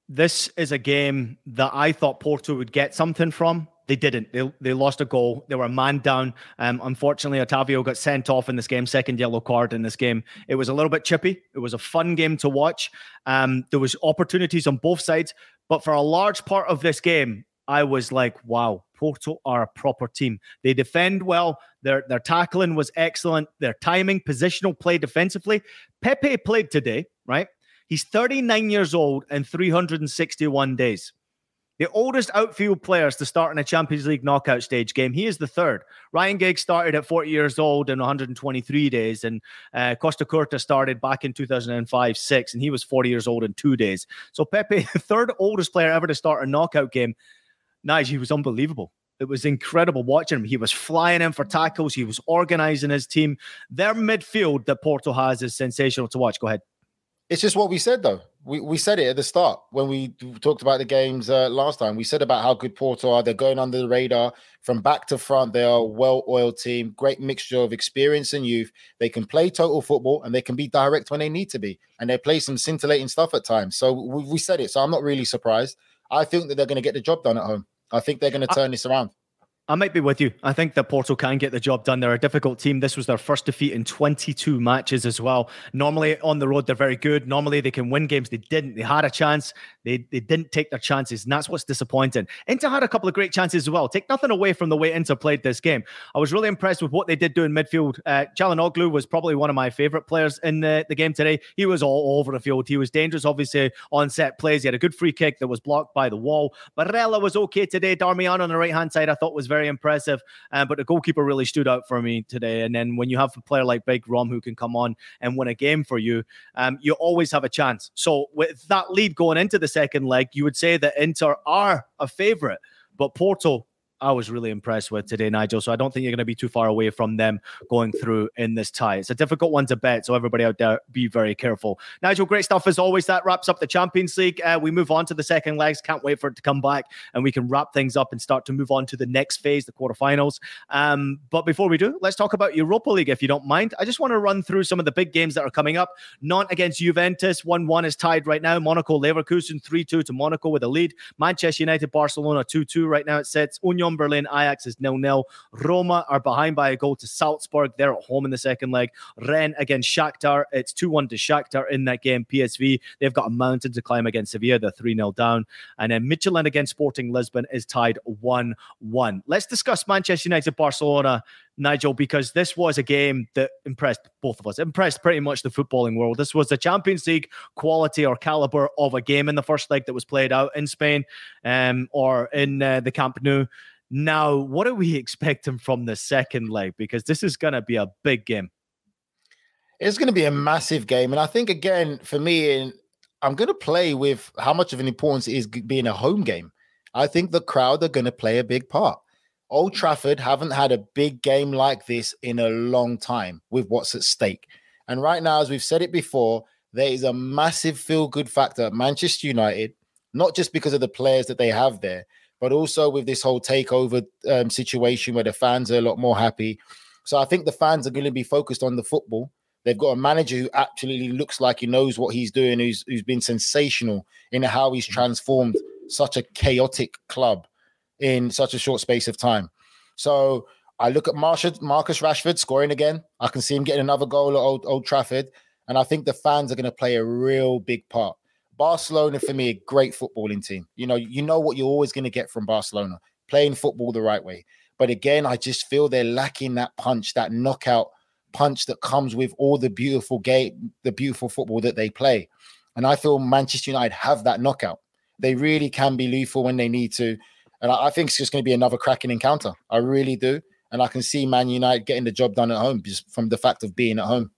[0.09, 3.69] This is a game that I thought Porto would get something from.
[3.89, 4.33] They didn't.
[4.33, 5.47] They, they lost a goal.
[5.49, 6.35] They were man down.
[6.59, 10.25] Um, unfortunately, Otavio got sent off in this game, second yellow card in this game.
[10.49, 11.43] It was a little bit chippy.
[11.55, 12.91] It was a fun game to watch.
[13.27, 15.35] Um, there was opportunities on both sides,
[15.69, 19.67] but for a large part of this game, I was like, wow, Porto are a
[19.67, 20.39] proper team.
[20.63, 21.59] They defend well.
[21.83, 23.49] Their their tackling was excellent.
[23.61, 25.63] Their timing, positional play defensively.
[26.03, 27.49] Pepe played today, right?
[27.89, 31.13] He's 39 years old and 361 days.
[31.79, 35.13] The oldest outfield players to start in a Champions League knockout stage game.
[35.13, 35.83] He is the third.
[36.11, 39.43] Ryan Giggs started at 40 years old and 123 days, and
[39.75, 43.77] uh, Costacurta started back in 2005 6, and he was 40 years old in two
[43.77, 44.07] days.
[44.33, 47.15] So Pepe, the third oldest player ever to start a knockout game,
[47.87, 48.93] Nige, he was unbelievable.
[49.19, 50.45] It was incredible watching him.
[50.45, 51.95] He was flying in for tackles.
[51.95, 53.39] He was organizing his team.
[53.71, 56.39] Their midfield that Porto has is sensational to watch.
[56.39, 56.61] Go ahead.
[57.29, 58.21] It's just what we said, though.
[58.45, 61.81] We, we said it at the start when we talked about the games uh, last
[61.81, 61.97] time.
[61.97, 63.23] We said about how good Porto are.
[63.25, 65.53] They're going under the radar from back to front.
[65.53, 68.71] They are a well oiled team, great mixture of experience and youth.
[69.01, 71.81] They can play total football and they can be direct when they need to be.
[71.99, 73.77] And they play some scintillating stuff at times.
[73.77, 74.71] So we, we said it.
[74.71, 75.77] So I'm not really surprised.
[76.09, 77.67] I think that they're going to get the job done at home.
[77.93, 79.11] I think they're going to turn I, this around.
[79.69, 80.31] I might be with you.
[80.45, 81.99] I think that Porto can get the job done.
[81.99, 82.79] They're a difficult team.
[82.79, 85.51] This was their first defeat in 22 matches as well.
[85.73, 87.27] Normally on the road, they're very good.
[87.27, 88.29] Normally they can win games.
[88.29, 88.77] They didn't.
[88.77, 89.53] They had a chance.
[89.83, 92.29] They, they didn't take their chances, and that's what's disappointing.
[92.47, 93.89] Inter had a couple of great chances as well.
[93.89, 95.83] Take nothing away from the way Inter played this game.
[96.15, 97.99] I was really impressed with what they did do in midfield.
[98.07, 101.41] Uh, Calhanoglu was probably one of my favorite players in the, the game today.
[101.57, 102.69] He was all over the field.
[102.69, 104.63] He was dangerous, obviously, on set plays.
[104.63, 106.55] He had a good free kick that was blocked by the wall.
[106.79, 107.97] Barella was okay today.
[107.97, 110.21] Darmian on the right hand side, I thought was very impressive.
[110.53, 112.63] Uh, but the goalkeeper really stood out for me today.
[112.63, 115.37] And then when you have a player like Big Rom who can come on and
[115.37, 117.91] win a game for you, um, you always have a chance.
[117.95, 121.87] So with that lead going into the second leg, you would say that Inter are
[121.99, 122.59] a favourite.
[122.97, 123.67] But Porto
[124.01, 125.61] I was really impressed with today, Nigel.
[125.61, 127.41] So I don't think you're going to be too far away from them
[127.71, 128.97] going through in this tie.
[128.97, 131.81] It's a difficult one to bet, so everybody out there be very careful.
[132.03, 133.07] Nigel, great stuff as always.
[133.07, 134.41] That wraps up the Champions League.
[134.45, 135.81] Uh, we move on to the second legs.
[135.81, 138.45] Can't wait for it to come back and we can wrap things up and start
[138.47, 140.41] to move on to the next phase, the quarterfinals.
[140.71, 143.75] Um, but before we do, let's talk about Europa League if you don't mind.
[143.79, 145.93] I just want to run through some of the big games that are coming up.
[146.21, 148.59] Nantes against Juventus, 1 1 is tied right now.
[148.59, 150.95] Monaco Leverkusen 3 2 to Monaco with a lead.
[151.19, 153.19] Manchester United Barcelona 2 2 right now.
[153.19, 155.25] It sets Union Union Berlin, Ajax is nil nil.
[155.53, 157.73] Roma are behind by a goal to Salzburg.
[157.79, 158.91] They're at home in the second leg.
[159.27, 160.45] Rennes against Shakhtar.
[160.53, 162.27] It's 2 1 to Shakhtar in that game.
[162.31, 164.59] PSV, they've got a mountain to climb against Sevilla.
[164.59, 165.47] They're 3 0 down.
[165.79, 169.23] And then Midtjylland against Sporting Lisbon is tied 1 1.
[169.27, 171.23] Let's discuss Manchester United Barcelona.
[171.59, 175.49] Nigel, because this was a game that impressed both of us, impressed pretty much the
[175.49, 176.19] footballing world.
[176.19, 179.87] This was the Champions League quality or caliber of a game in the first leg
[179.87, 181.05] that was played out in Spain
[181.45, 183.47] um, or in uh, the Camp Nou.
[183.91, 186.75] Now, what are we expecting from the second leg?
[186.77, 188.51] Because this is going to be a big game.
[189.79, 191.13] It's going to be a massive game.
[191.13, 192.73] And I think, again, for me,
[193.23, 196.23] I'm going to play with how much of an importance it is being a home
[196.23, 196.53] game.
[196.95, 198.99] I think the crowd are going to play a big part.
[199.49, 203.95] Old Trafford haven't had a big game like this in a long time with what's
[203.95, 204.47] at stake.
[204.89, 208.63] And right now, as we've said it before, there is a massive feel good factor
[208.63, 209.75] at Manchester United,
[210.13, 212.07] not just because of the players that they have there,
[212.41, 216.17] but also with this whole takeover um, situation where the fans are a lot more
[216.17, 216.59] happy.
[217.05, 219.31] So I think the fans are going to be focused on the football.
[219.65, 223.03] They've got a manager who absolutely looks like he knows what he's doing, who's who's
[223.03, 225.57] been sensational in how he's transformed
[225.89, 227.47] such a chaotic club
[228.01, 229.51] in such a short space of time.
[229.97, 230.47] So
[230.79, 233.03] I look at Marcus Rashford scoring again.
[233.21, 235.29] I can see him getting another goal at Old, Old Trafford.
[235.69, 238.17] And I think the fans are going to play a real big part.
[238.57, 240.67] Barcelona for me, a great footballing team.
[240.77, 244.03] You know, you know what you're always going to get from Barcelona, playing football the
[244.03, 244.45] right way.
[244.79, 247.89] But again, I just feel they're lacking that punch, that knockout
[248.33, 252.29] punch that comes with all the beautiful game, the beautiful football that they play.
[252.77, 254.81] And I feel Manchester United have that knockout.
[255.19, 257.17] They really can be lethal when they need to.
[257.61, 259.53] And I, I think it's just going to be another cracking encounter.
[259.71, 260.41] I really do.
[260.73, 263.39] And I can see Man United getting the job done at home just from the
[263.39, 264.31] fact of being at home.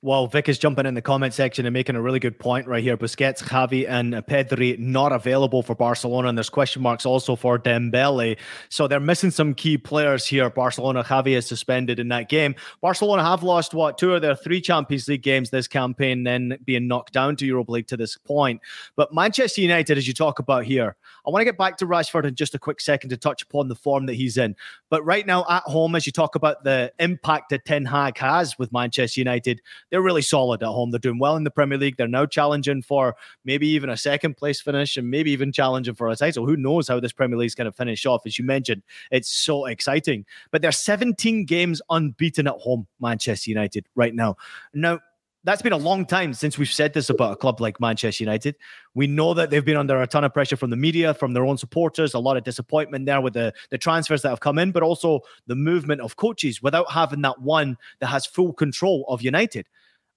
[0.00, 2.82] Well, Vic is jumping in the comment section and making a really good point right
[2.82, 2.96] here.
[2.96, 8.38] Busquets, Xavi, and Pedri not available for Barcelona, and there's question marks also for Dembele.
[8.68, 10.50] So they're missing some key players here.
[10.50, 12.54] Barcelona, Xavi is suspended in that game.
[12.80, 16.86] Barcelona have lost what two of their three Champions League games this campaign, then being
[16.86, 18.60] knocked down to Europa League to this point.
[18.94, 20.94] But Manchester United, as you talk about here,
[21.26, 23.66] I want to get back to Rashford in just a quick second to touch upon
[23.66, 24.54] the form that he's in.
[24.90, 28.56] But right now at home, as you talk about the impact that Ten Hag has
[28.60, 29.60] with Manchester United
[29.90, 30.90] they're really solid at home.
[30.90, 31.96] They're doing well in the Premier League.
[31.96, 36.08] They're now challenging for maybe even a second place finish and maybe even challenging for
[36.08, 36.46] a title.
[36.46, 38.22] Who knows how this Premier League is going to finish off?
[38.26, 40.24] As you mentioned, it's so exciting.
[40.50, 44.36] But they're 17 games unbeaten at home, Manchester United, right now.
[44.74, 45.00] Now,
[45.44, 48.56] that's been a long time since we've said this about a club like Manchester United.
[48.94, 51.44] We know that they've been under a ton of pressure from the media, from their
[51.44, 54.72] own supporters, a lot of disappointment there with the, the transfers that have come in,
[54.72, 59.22] but also the movement of coaches without having that one that has full control of
[59.22, 59.66] United.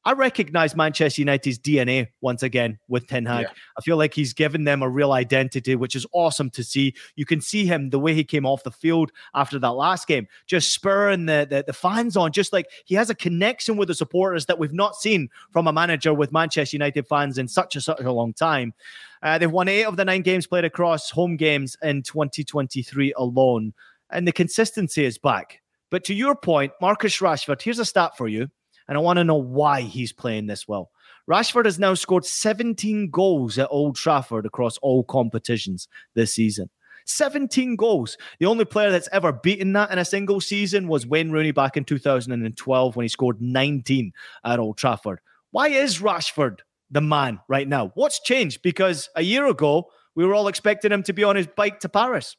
[0.04, 3.44] I recognize Manchester United's DNA once again with Ten Hag.
[3.44, 3.54] Yeah.
[3.78, 6.96] I feel like he's given them a real identity, which is awesome to see.
[7.16, 10.28] You can see him the way he came off the field after that last game,
[10.48, 13.94] just spurring the, the, the fans on, just like he has a connection with the
[13.94, 17.82] supporters that we've not seen from a manager with Manchester United fans in such a
[17.82, 18.74] such a long time.
[19.22, 23.72] Uh, they've won eight of the nine games played across home games in 2023 alone,
[24.10, 25.62] and the consistency is back.
[25.92, 28.50] But to your point, Marcus Rashford, here's a stat for you
[28.92, 30.92] and I want to know why he's playing this well.
[31.26, 36.70] Rashford has now scored 17 goals at Old Trafford across all competitions this season.
[37.06, 38.18] 17 goals.
[38.42, 41.78] The only player that's ever beaten that in a single season was Wayne Rooney back
[41.78, 44.12] in 2012 when he scored 19
[44.44, 45.22] at Old Trafford.
[45.52, 47.94] Why is Rashford the man right now?
[47.96, 48.62] What's changed?
[48.62, 49.86] Because a year ago,
[50.16, 52.36] we were all expecting him to be on his bike to Paris.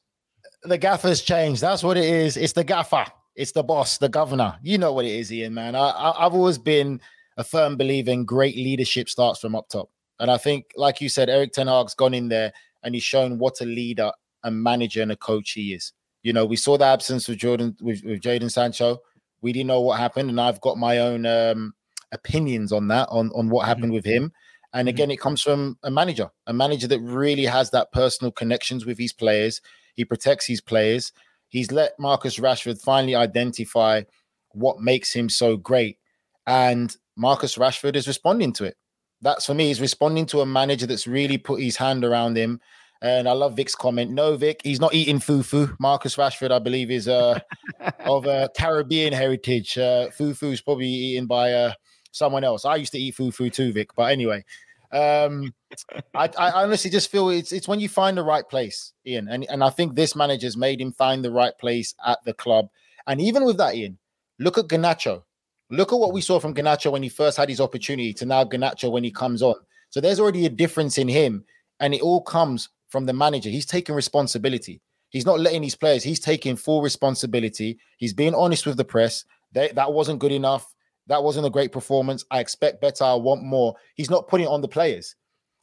[0.64, 1.62] the gaffer's changed.
[1.62, 2.36] That's what it is.
[2.36, 3.06] It's the gaffer.
[3.34, 4.58] It's the boss, the governor.
[4.62, 5.74] You know what it is, Ian, man.
[5.74, 7.00] I, I, I've always been
[7.36, 9.90] a firm believer in great leadership starts from up top.
[10.20, 12.52] And I think, like you said, Erik Ten Hag's gone in there
[12.82, 14.12] and he's shown what a leader,
[14.42, 15.92] a manager, and a coach he is.
[16.22, 18.98] You know, we saw the absence of Jordan with, with Jadon Sancho.
[19.40, 21.74] We didn't know what happened, and I've got my own um,
[22.12, 23.94] opinions on that, on on what happened mm-hmm.
[23.94, 24.32] with him.
[24.72, 25.12] And again, mm-hmm.
[25.12, 29.12] it comes from a manager, a manager that really has that personal connections with his
[29.12, 29.60] players.
[29.94, 31.12] He protects his players.
[31.52, 34.02] He's let Marcus Rashford finally identify
[34.50, 35.98] what makes him so great.
[36.46, 38.76] And Marcus Rashford is responding to it
[39.22, 39.68] that's for me.
[39.68, 42.60] He's responding to a manager that's really put his hand around him.
[43.00, 44.12] And I love Vic's comment.
[44.12, 45.74] No, Vic, he's not eating fufu.
[45.80, 47.38] Marcus Rashford, I believe, is uh,
[48.00, 49.78] of a Caribbean heritage.
[49.78, 51.72] Uh, fufu is probably eaten by uh,
[52.12, 52.64] someone else.
[52.64, 53.90] I used to eat fufu too, Vic.
[53.96, 54.44] But anyway,
[54.92, 55.54] um,
[56.14, 59.28] I, I, honestly just feel it's it's when you find the right place, Ian.
[59.28, 62.68] And, and I think this manager's made him find the right place at the club.
[63.06, 63.98] And even with that, Ian,
[64.38, 65.22] look at Garnacho.
[65.70, 68.44] Look at what we saw from Garnacho when he first had his opportunity to now
[68.44, 69.54] Garnacho when he comes on.
[69.88, 71.44] So there's already a difference in him,
[71.80, 73.48] and it all comes from the manager.
[73.48, 74.82] He's taking responsibility.
[75.08, 76.02] He's not letting his players.
[76.02, 77.78] He's taking full responsibility.
[77.98, 79.24] He's being honest with the press.
[79.52, 80.71] They, that wasn't good enough.
[81.08, 82.24] That wasn't a great performance.
[82.30, 83.04] I expect better.
[83.04, 83.74] I want more.
[83.94, 85.16] He's not putting it on the players.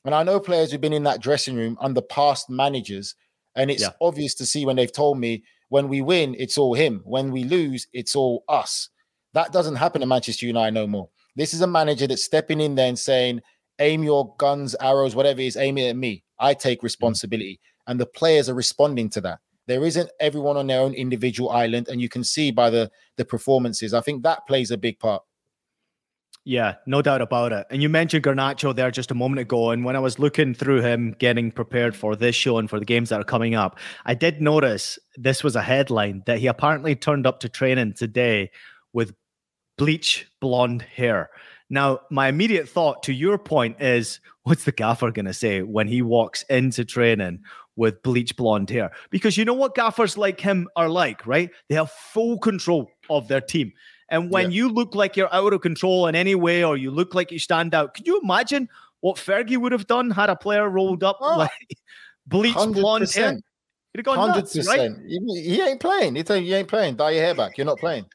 [0.06, 3.16] And I know players who've been in that dressing room under past managers,
[3.56, 3.90] and it's yeah.
[4.02, 7.02] obvious to see when they've told me when we win, it's all him.
[7.04, 8.90] When we lose, it's all us.
[9.34, 11.10] That doesn't happen at Manchester United no more.
[11.36, 13.42] This is a manager that's stepping in there and saying,
[13.80, 16.24] aim your guns, arrows, whatever it is, aim it at me.
[16.40, 16.84] I take mm.
[16.84, 17.60] responsibility.
[17.88, 19.40] And the players are responding to that.
[19.68, 23.26] There isn't everyone on their own individual island, and you can see by the the
[23.26, 23.94] performances.
[23.94, 25.22] I think that plays a big part.
[26.46, 27.68] Yeah, no doubt about it.
[27.70, 29.72] And you mentioned Garnacho there just a moment ago.
[29.72, 32.86] And when I was looking through him getting prepared for this show and for the
[32.86, 36.96] games that are coming up, I did notice this was a headline that he apparently
[36.96, 38.52] turned up to training today
[38.94, 39.14] with
[39.78, 41.30] bleach blonde hair.
[41.70, 45.88] Now, my immediate thought to your point is what's the gaffer going to say when
[45.88, 47.42] he walks into training
[47.76, 48.92] with bleach blonde hair?
[49.12, 51.52] Because you know what gaffers like him are like, right?
[51.68, 53.72] They have full control of their team.
[54.12, 54.57] And when yeah.
[54.57, 57.39] you look like you're out of control in any way or you look like you
[57.39, 58.70] stand out, can you imagine
[59.01, 61.78] what Fergie would have done had a player rolled up oh, like
[62.28, 62.74] bleach 100%.
[62.74, 63.39] blonde hair?
[63.93, 64.36] He'd have gone 100%.
[64.36, 64.91] Nuts, right?
[65.07, 66.16] He, he ain't playing.
[66.16, 66.95] He you ain't playing.
[66.95, 67.57] Dye your hair back.
[67.57, 68.05] You're not playing.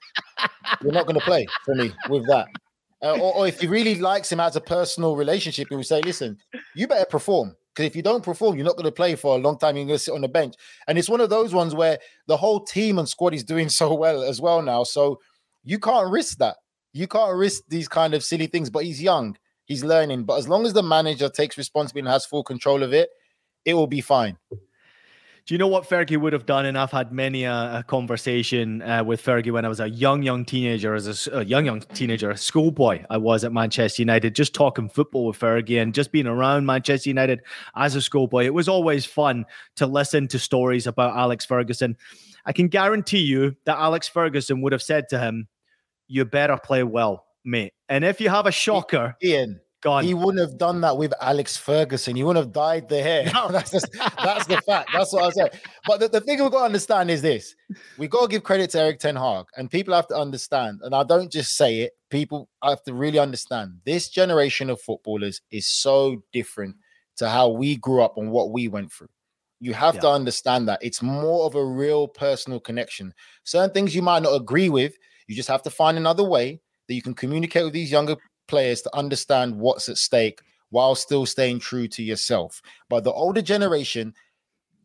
[0.82, 2.46] You're not going to play for me with that.
[3.02, 6.00] Uh, or, or, if he really likes him as a personal relationship, he would say,
[6.00, 6.38] listen,
[6.74, 7.54] you better perform.
[7.74, 9.76] Because if you don't perform, you're not going to play for a long time.
[9.76, 10.54] You're going to sit on the bench.
[10.86, 13.92] And it's one of those ones where the whole team and squad is doing so
[13.94, 14.84] well as well now.
[14.84, 15.20] So
[15.64, 16.56] you can't risk that.
[16.92, 18.70] You can't risk these kind of silly things.
[18.70, 20.24] But he's young, he's learning.
[20.24, 23.10] But as long as the manager takes responsibility and has full control of it,
[23.64, 24.38] it will be fine.
[25.46, 26.64] Do you know what Fergie would have done?
[26.64, 30.22] And I've had many a, a conversation uh, with Fergie when I was a young,
[30.22, 33.04] young teenager, as a, a, young, young teenager, a schoolboy.
[33.10, 37.10] I was at Manchester United, just talking football with Fergie and just being around Manchester
[37.10, 37.42] United
[37.76, 38.46] as a schoolboy.
[38.46, 39.44] It was always fun
[39.76, 41.98] to listen to stories about Alex Ferguson.
[42.46, 45.48] I can guarantee you that Alex Ferguson would have said to him,
[46.08, 50.02] "You better play well, mate." And if you have a shocker, Ian, Gone.
[50.02, 52.16] He wouldn't have done that with Alex Ferguson.
[52.16, 53.30] He wouldn't have dyed the hair.
[53.34, 53.48] No.
[53.52, 54.88] that's, just, that's the fact.
[54.94, 55.60] That's what I said.
[55.86, 57.54] But the, the thing we've got to understand is this:
[57.98, 60.80] we've got to give credit to Erik Ten Hag, and people have to understand.
[60.84, 63.74] And I don't just say it; people have to really understand.
[63.84, 66.76] This generation of footballers is so different
[67.16, 69.10] to how we grew up and what we went through.
[69.60, 70.00] You have yeah.
[70.00, 73.12] to understand that it's more of a real personal connection.
[73.44, 74.96] Certain things you might not agree with,
[75.26, 78.16] you just have to find another way that you can communicate with these younger
[78.46, 82.60] players to understand what's at stake while still staying true to yourself.
[82.88, 84.14] But the older generation,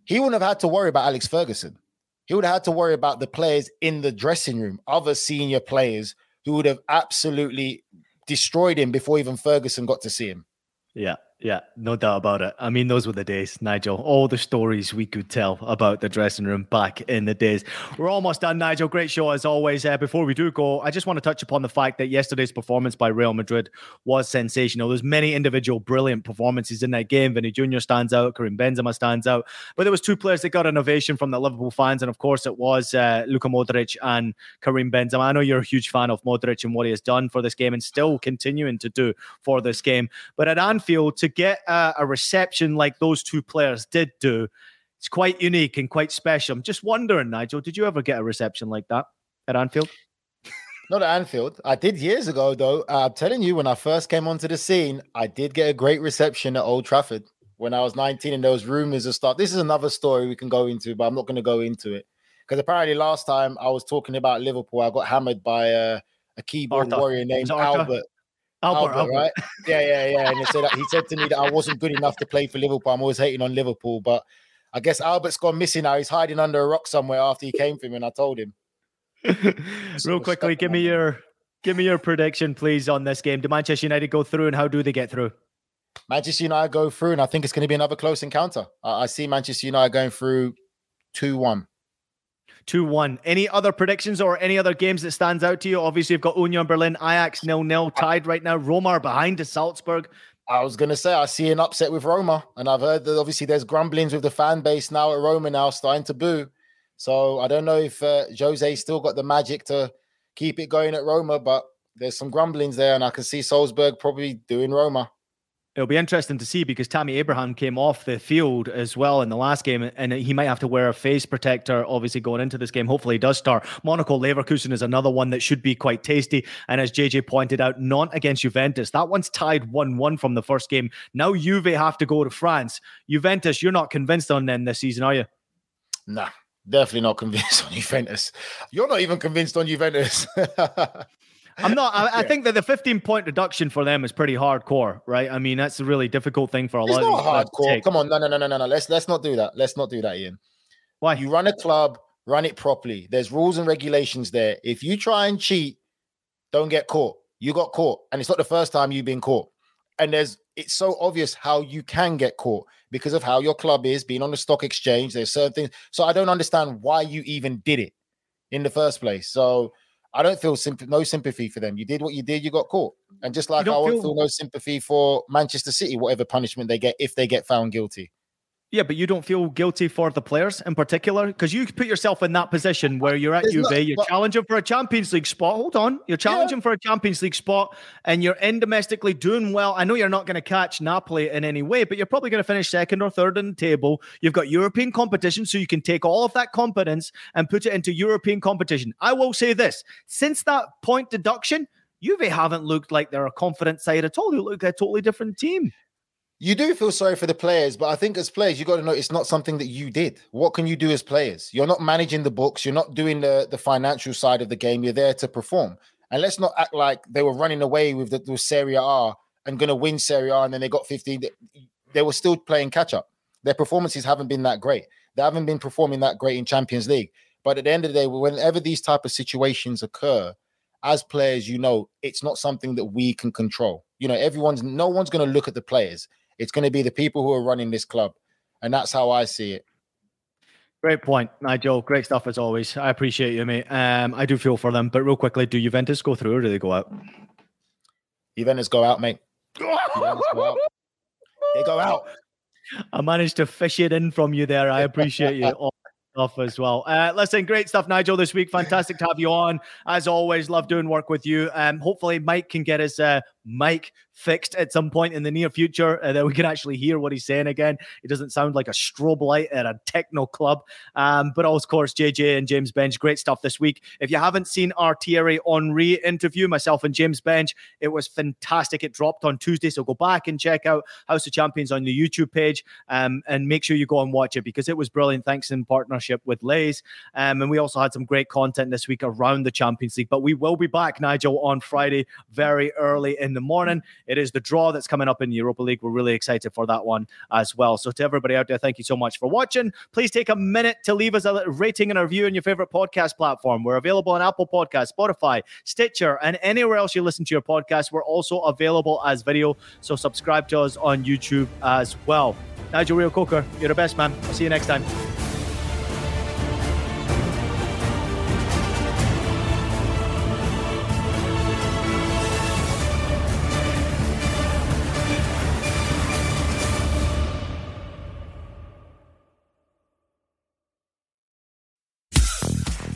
[0.06, 1.78] he wouldn't have had to worry about Alex Ferguson.
[2.26, 5.60] He would have had to worry about the players in the dressing room, other senior
[5.60, 6.16] players
[6.46, 7.84] who would have absolutely
[8.28, 10.46] destroyed him before even Ferguson got to see him.
[10.94, 12.54] Yeah, yeah, no doubt about it.
[12.60, 13.96] I mean, those were the days, Nigel.
[13.96, 17.64] All the stories we could tell about the dressing room back in the days.
[17.98, 18.90] We're almost done, Nigel.
[18.90, 19.86] Great show as always.
[19.86, 22.52] Uh, before we do go, I just want to touch upon the fact that yesterday's
[22.52, 23.70] performance by Real Madrid
[24.04, 24.90] was sensational.
[24.90, 27.34] There's many individual brilliant performances in that game.
[27.34, 27.80] Vini Jr.
[27.80, 31.16] stands out, Karim Benzema stands out, but there was two players that got an ovation
[31.16, 35.22] from the Liverpool fans, and of course it was uh, Luka Modric and Karim Benzema.
[35.22, 37.56] I know you're a huge fan of Modric and what he has done for this
[37.56, 40.10] game, and still continuing to do for this game.
[40.36, 44.48] But at Anfield, to get uh, a reception like those two players did do,
[44.98, 46.54] it's quite unique and quite special.
[46.54, 49.06] I'm just wondering, Nigel, did you ever get a reception like that
[49.48, 49.90] at Anfield?
[50.90, 51.62] Not at Anfield.
[51.64, 52.82] I did years ago, though.
[52.82, 55.74] Uh, I'm telling you, when I first came onto the scene, I did get a
[55.74, 57.24] great reception at Old Trafford.
[57.58, 59.38] when I was 19 and there was rumors of stuff.
[59.38, 61.94] This is another story we can go into, but I'm not going to go into
[61.94, 62.06] it
[62.50, 66.00] because apparently last time I was talking about Liverpool, I got hammered by uh,
[66.38, 67.00] a keyboard Arthur.
[67.00, 68.06] warrior named Albert.
[68.62, 69.14] Albert, Albert.
[69.14, 69.32] right?
[69.68, 70.30] Yeah, yeah, yeah.
[70.30, 72.57] And he said he said to me that I wasn't good enough to play for
[72.57, 72.91] Liverpool.
[72.91, 74.24] I'm always hating on Liverpool, but
[74.74, 75.97] I guess Albert's gone missing now.
[75.97, 78.53] He's hiding under a rock somewhere after he came for me, and I told him.
[80.05, 81.20] Real quickly, give me your
[81.64, 83.41] give me your prediction, please, on this game.
[83.41, 85.32] Do Manchester United go through, and how do they get through?
[86.10, 88.66] Manchester United go through, and I think it's going to be another close encounter.
[88.84, 90.55] I, I see Manchester United going through
[91.14, 91.68] two one.
[92.70, 93.20] 2 1.
[93.26, 95.82] Any other predictions or any other games that stands out to you?
[95.82, 98.57] Obviously, you've got Union Berlin, Ajax nil nil tied right now.
[98.57, 100.07] Roma are behind to Salzburg.
[100.47, 103.20] I was going to say I see an upset with Roma, and I've heard that
[103.20, 106.47] obviously there's grumblings with the fan base now at Roma now starting to boo.
[106.95, 109.91] So I don't know if uh, Jose still got the magic to
[110.36, 111.63] keep it going at Roma, but
[111.95, 115.09] there's some grumblings there, and I can see Salzburg probably doing Roma.
[115.76, 119.30] It'll be interesting to see because Tammy Abraham came off the field as well in
[119.30, 122.57] the last game, and he might have to wear a face protector, obviously, going into
[122.57, 122.88] this game.
[122.88, 123.65] Hopefully, he does start.
[123.84, 126.45] Monaco Leverkusen is another one that should be quite tasty.
[126.67, 128.89] And as JJ pointed out, Nantes against Juventus.
[128.89, 130.89] That one's tied 1 1 from the first game.
[131.13, 132.82] Now, Juve have to go to France.
[133.07, 135.26] Juventus, you're not convinced on them this season, are you?
[136.07, 136.30] Nah,
[136.67, 138.32] definitely not convinced on Juventus.
[138.72, 140.26] You're not even convinced on Juventus.
[141.64, 141.93] I'm not.
[141.93, 145.32] I, I, think that the 15 point reduction for them is pretty hardcore, right?
[145.32, 147.84] I mean, that's a really difficult thing for a it's lot not of hardcore.
[147.84, 148.66] Come on, no, no, no, no, no, no.
[148.66, 149.55] Let's let's not do that.
[149.55, 150.39] Let's not do that, Ian.
[150.99, 151.14] Why?
[151.14, 153.07] You run a club, run it properly.
[153.10, 154.57] There's rules and regulations there.
[154.64, 155.78] If you try and cheat,
[156.51, 157.18] don't get caught.
[157.39, 159.49] You got caught, and it's not the first time you've been caught.
[159.97, 163.86] And there's it's so obvious how you can get caught because of how your club
[163.86, 165.14] is being on the stock exchange.
[165.14, 165.70] There's certain things.
[165.91, 167.93] So I don't understand why you even did it
[168.51, 169.30] in the first place.
[169.30, 169.74] So
[170.14, 170.57] I don't feel
[170.88, 171.78] no sympathy for them.
[171.78, 172.95] You did what you did, you got caught.
[173.22, 176.80] And just like I won't feel- feel no sympathy for Manchester City, whatever punishment they
[176.80, 178.12] get if they get found guilty.
[178.72, 182.22] Yeah, but you don't feel guilty for the players in particular because you put yourself
[182.22, 185.26] in that position where you're at There's not- you're but- challenging for a Champions League
[185.26, 185.55] spot.
[185.55, 189.74] Hold on, you're challenging for a Champions League spot, and you're in domestically doing well.
[189.76, 192.43] I know you're not going to catch Napoli in any way, but you're probably going
[192.43, 194.03] to finish second or third in the table.
[194.22, 197.74] You've got European competition, so you can take all of that confidence and put it
[197.74, 198.93] into European competition.
[199.01, 201.67] I will say this: since that point deduction,
[202.03, 204.30] Juve haven't looked like they're a confident side at all.
[204.30, 205.72] They look like a totally different team.
[206.42, 208.82] You do feel sorry for the players, but I think as players, you got to
[208.82, 210.22] know it's not something that you did.
[210.32, 211.50] What can you do as players?
[211.54, 214.82] You're not managing the books, you're not doing the, the financial side of the game,
[214.82, 215.78] you're there to perform.
[216.12, 219.14] And let's not act like they were running away with the with Serie A
[219.46, 221.24] and going to win Serie A and then they got 15.
[221.92, 223.10] They were still playing catch up.
[223.44, 224.86] Their performances haven't been that great.
[225.18, 227.12] They haven't been performing that great in Champions League.
[227.44, 230.34] But at the end of the day, whenever these type of situations occur,
[230.84, 233.86] as players, you know, it's not something that we can control.
[233.98, 236.08] You know, everyone's no one's going to look at the players.
[236.40, 238.14] It's going to be the people who are running this club.
[238.62, 239.66] And that's how I see it.
[240.82, 241.82] Great point, Nigel.
[241.82, 242.78] Great stuff as always.
[242.78, 243.66] I appreciate you, mate.
[243.70, 246.50] Um, I do feel for them, but real quickly, do Juventus go through or do
[246.50, 246.92] they go out?
[248.38, 249.20] Juventus go out, mate.
[249.58, 250.58] Go out.
[251.56, 252.08] They go out.
[252.94, 254.72] I managed to fish it in from you there.
[254.72, 255.48] I appreciate you.
[255.50, 255.74] all
[256.16, 256.84] Stuff as well.
[256.88, 258.50] Uh, listen, great stuff, Nigel, this week.
[258.50, 259.60] Fantastic to have you on.
[259.86, 261.52] As always, love doing work with you.
[261.54, 265.50] Um, hopefully, Mike can get his uh, mic fixed at some point in the near
[265.50, 267.78] future uh, that we can actually hear what he's saying again.
[268.04, 270.60] It doesn't sound like a strobe light at a techno club.
[270.95, 273.82] Um, but of course, JJ and James Benge, great stuff this week.
[274.02, 278.84] If you haven't seen our Thierry Henry interview, myself and James Benge, it was fantastic.
[278.84, 281.97] It dropped on Tuesday, so go back and check out House of Champions on the
[281.97, 285.24] YouTube page um, and make sure you go and watch it because it was brilliant.
[285.24, 286.84] Thanks in partnership with Lays.
[287.16, 290.10] Um, and we also had some great content this week around the Champions League.
[290.10, 293.82] But we will be back, Nigel, on Friday very early in the morning.
[294.08, 295.80] It is the draw that's coming up in the Europa League.
[295.82, 297.78] We're really excited for that one as well.
[297.78, 299.72] So, to everybody out there, thank you so much for watching.
[299.92, 302.72] Please take a minute to leave us a rating and a review on your favorite
[302.72, 303.64] podcast platform.
[303.64, 307.92] We're available on Apple Podcasts, Spotify, Stitcher, and anywhere else you listen to your podcast.
[307.92, 309.58] We're also available as video.
[309.82, 312.36] So, subscribe to us on YouTube as well.
[312.72, 314.14] Nigel Reo-Coker, you're the best, man.
[314.24, 315.29] I'll see you next time.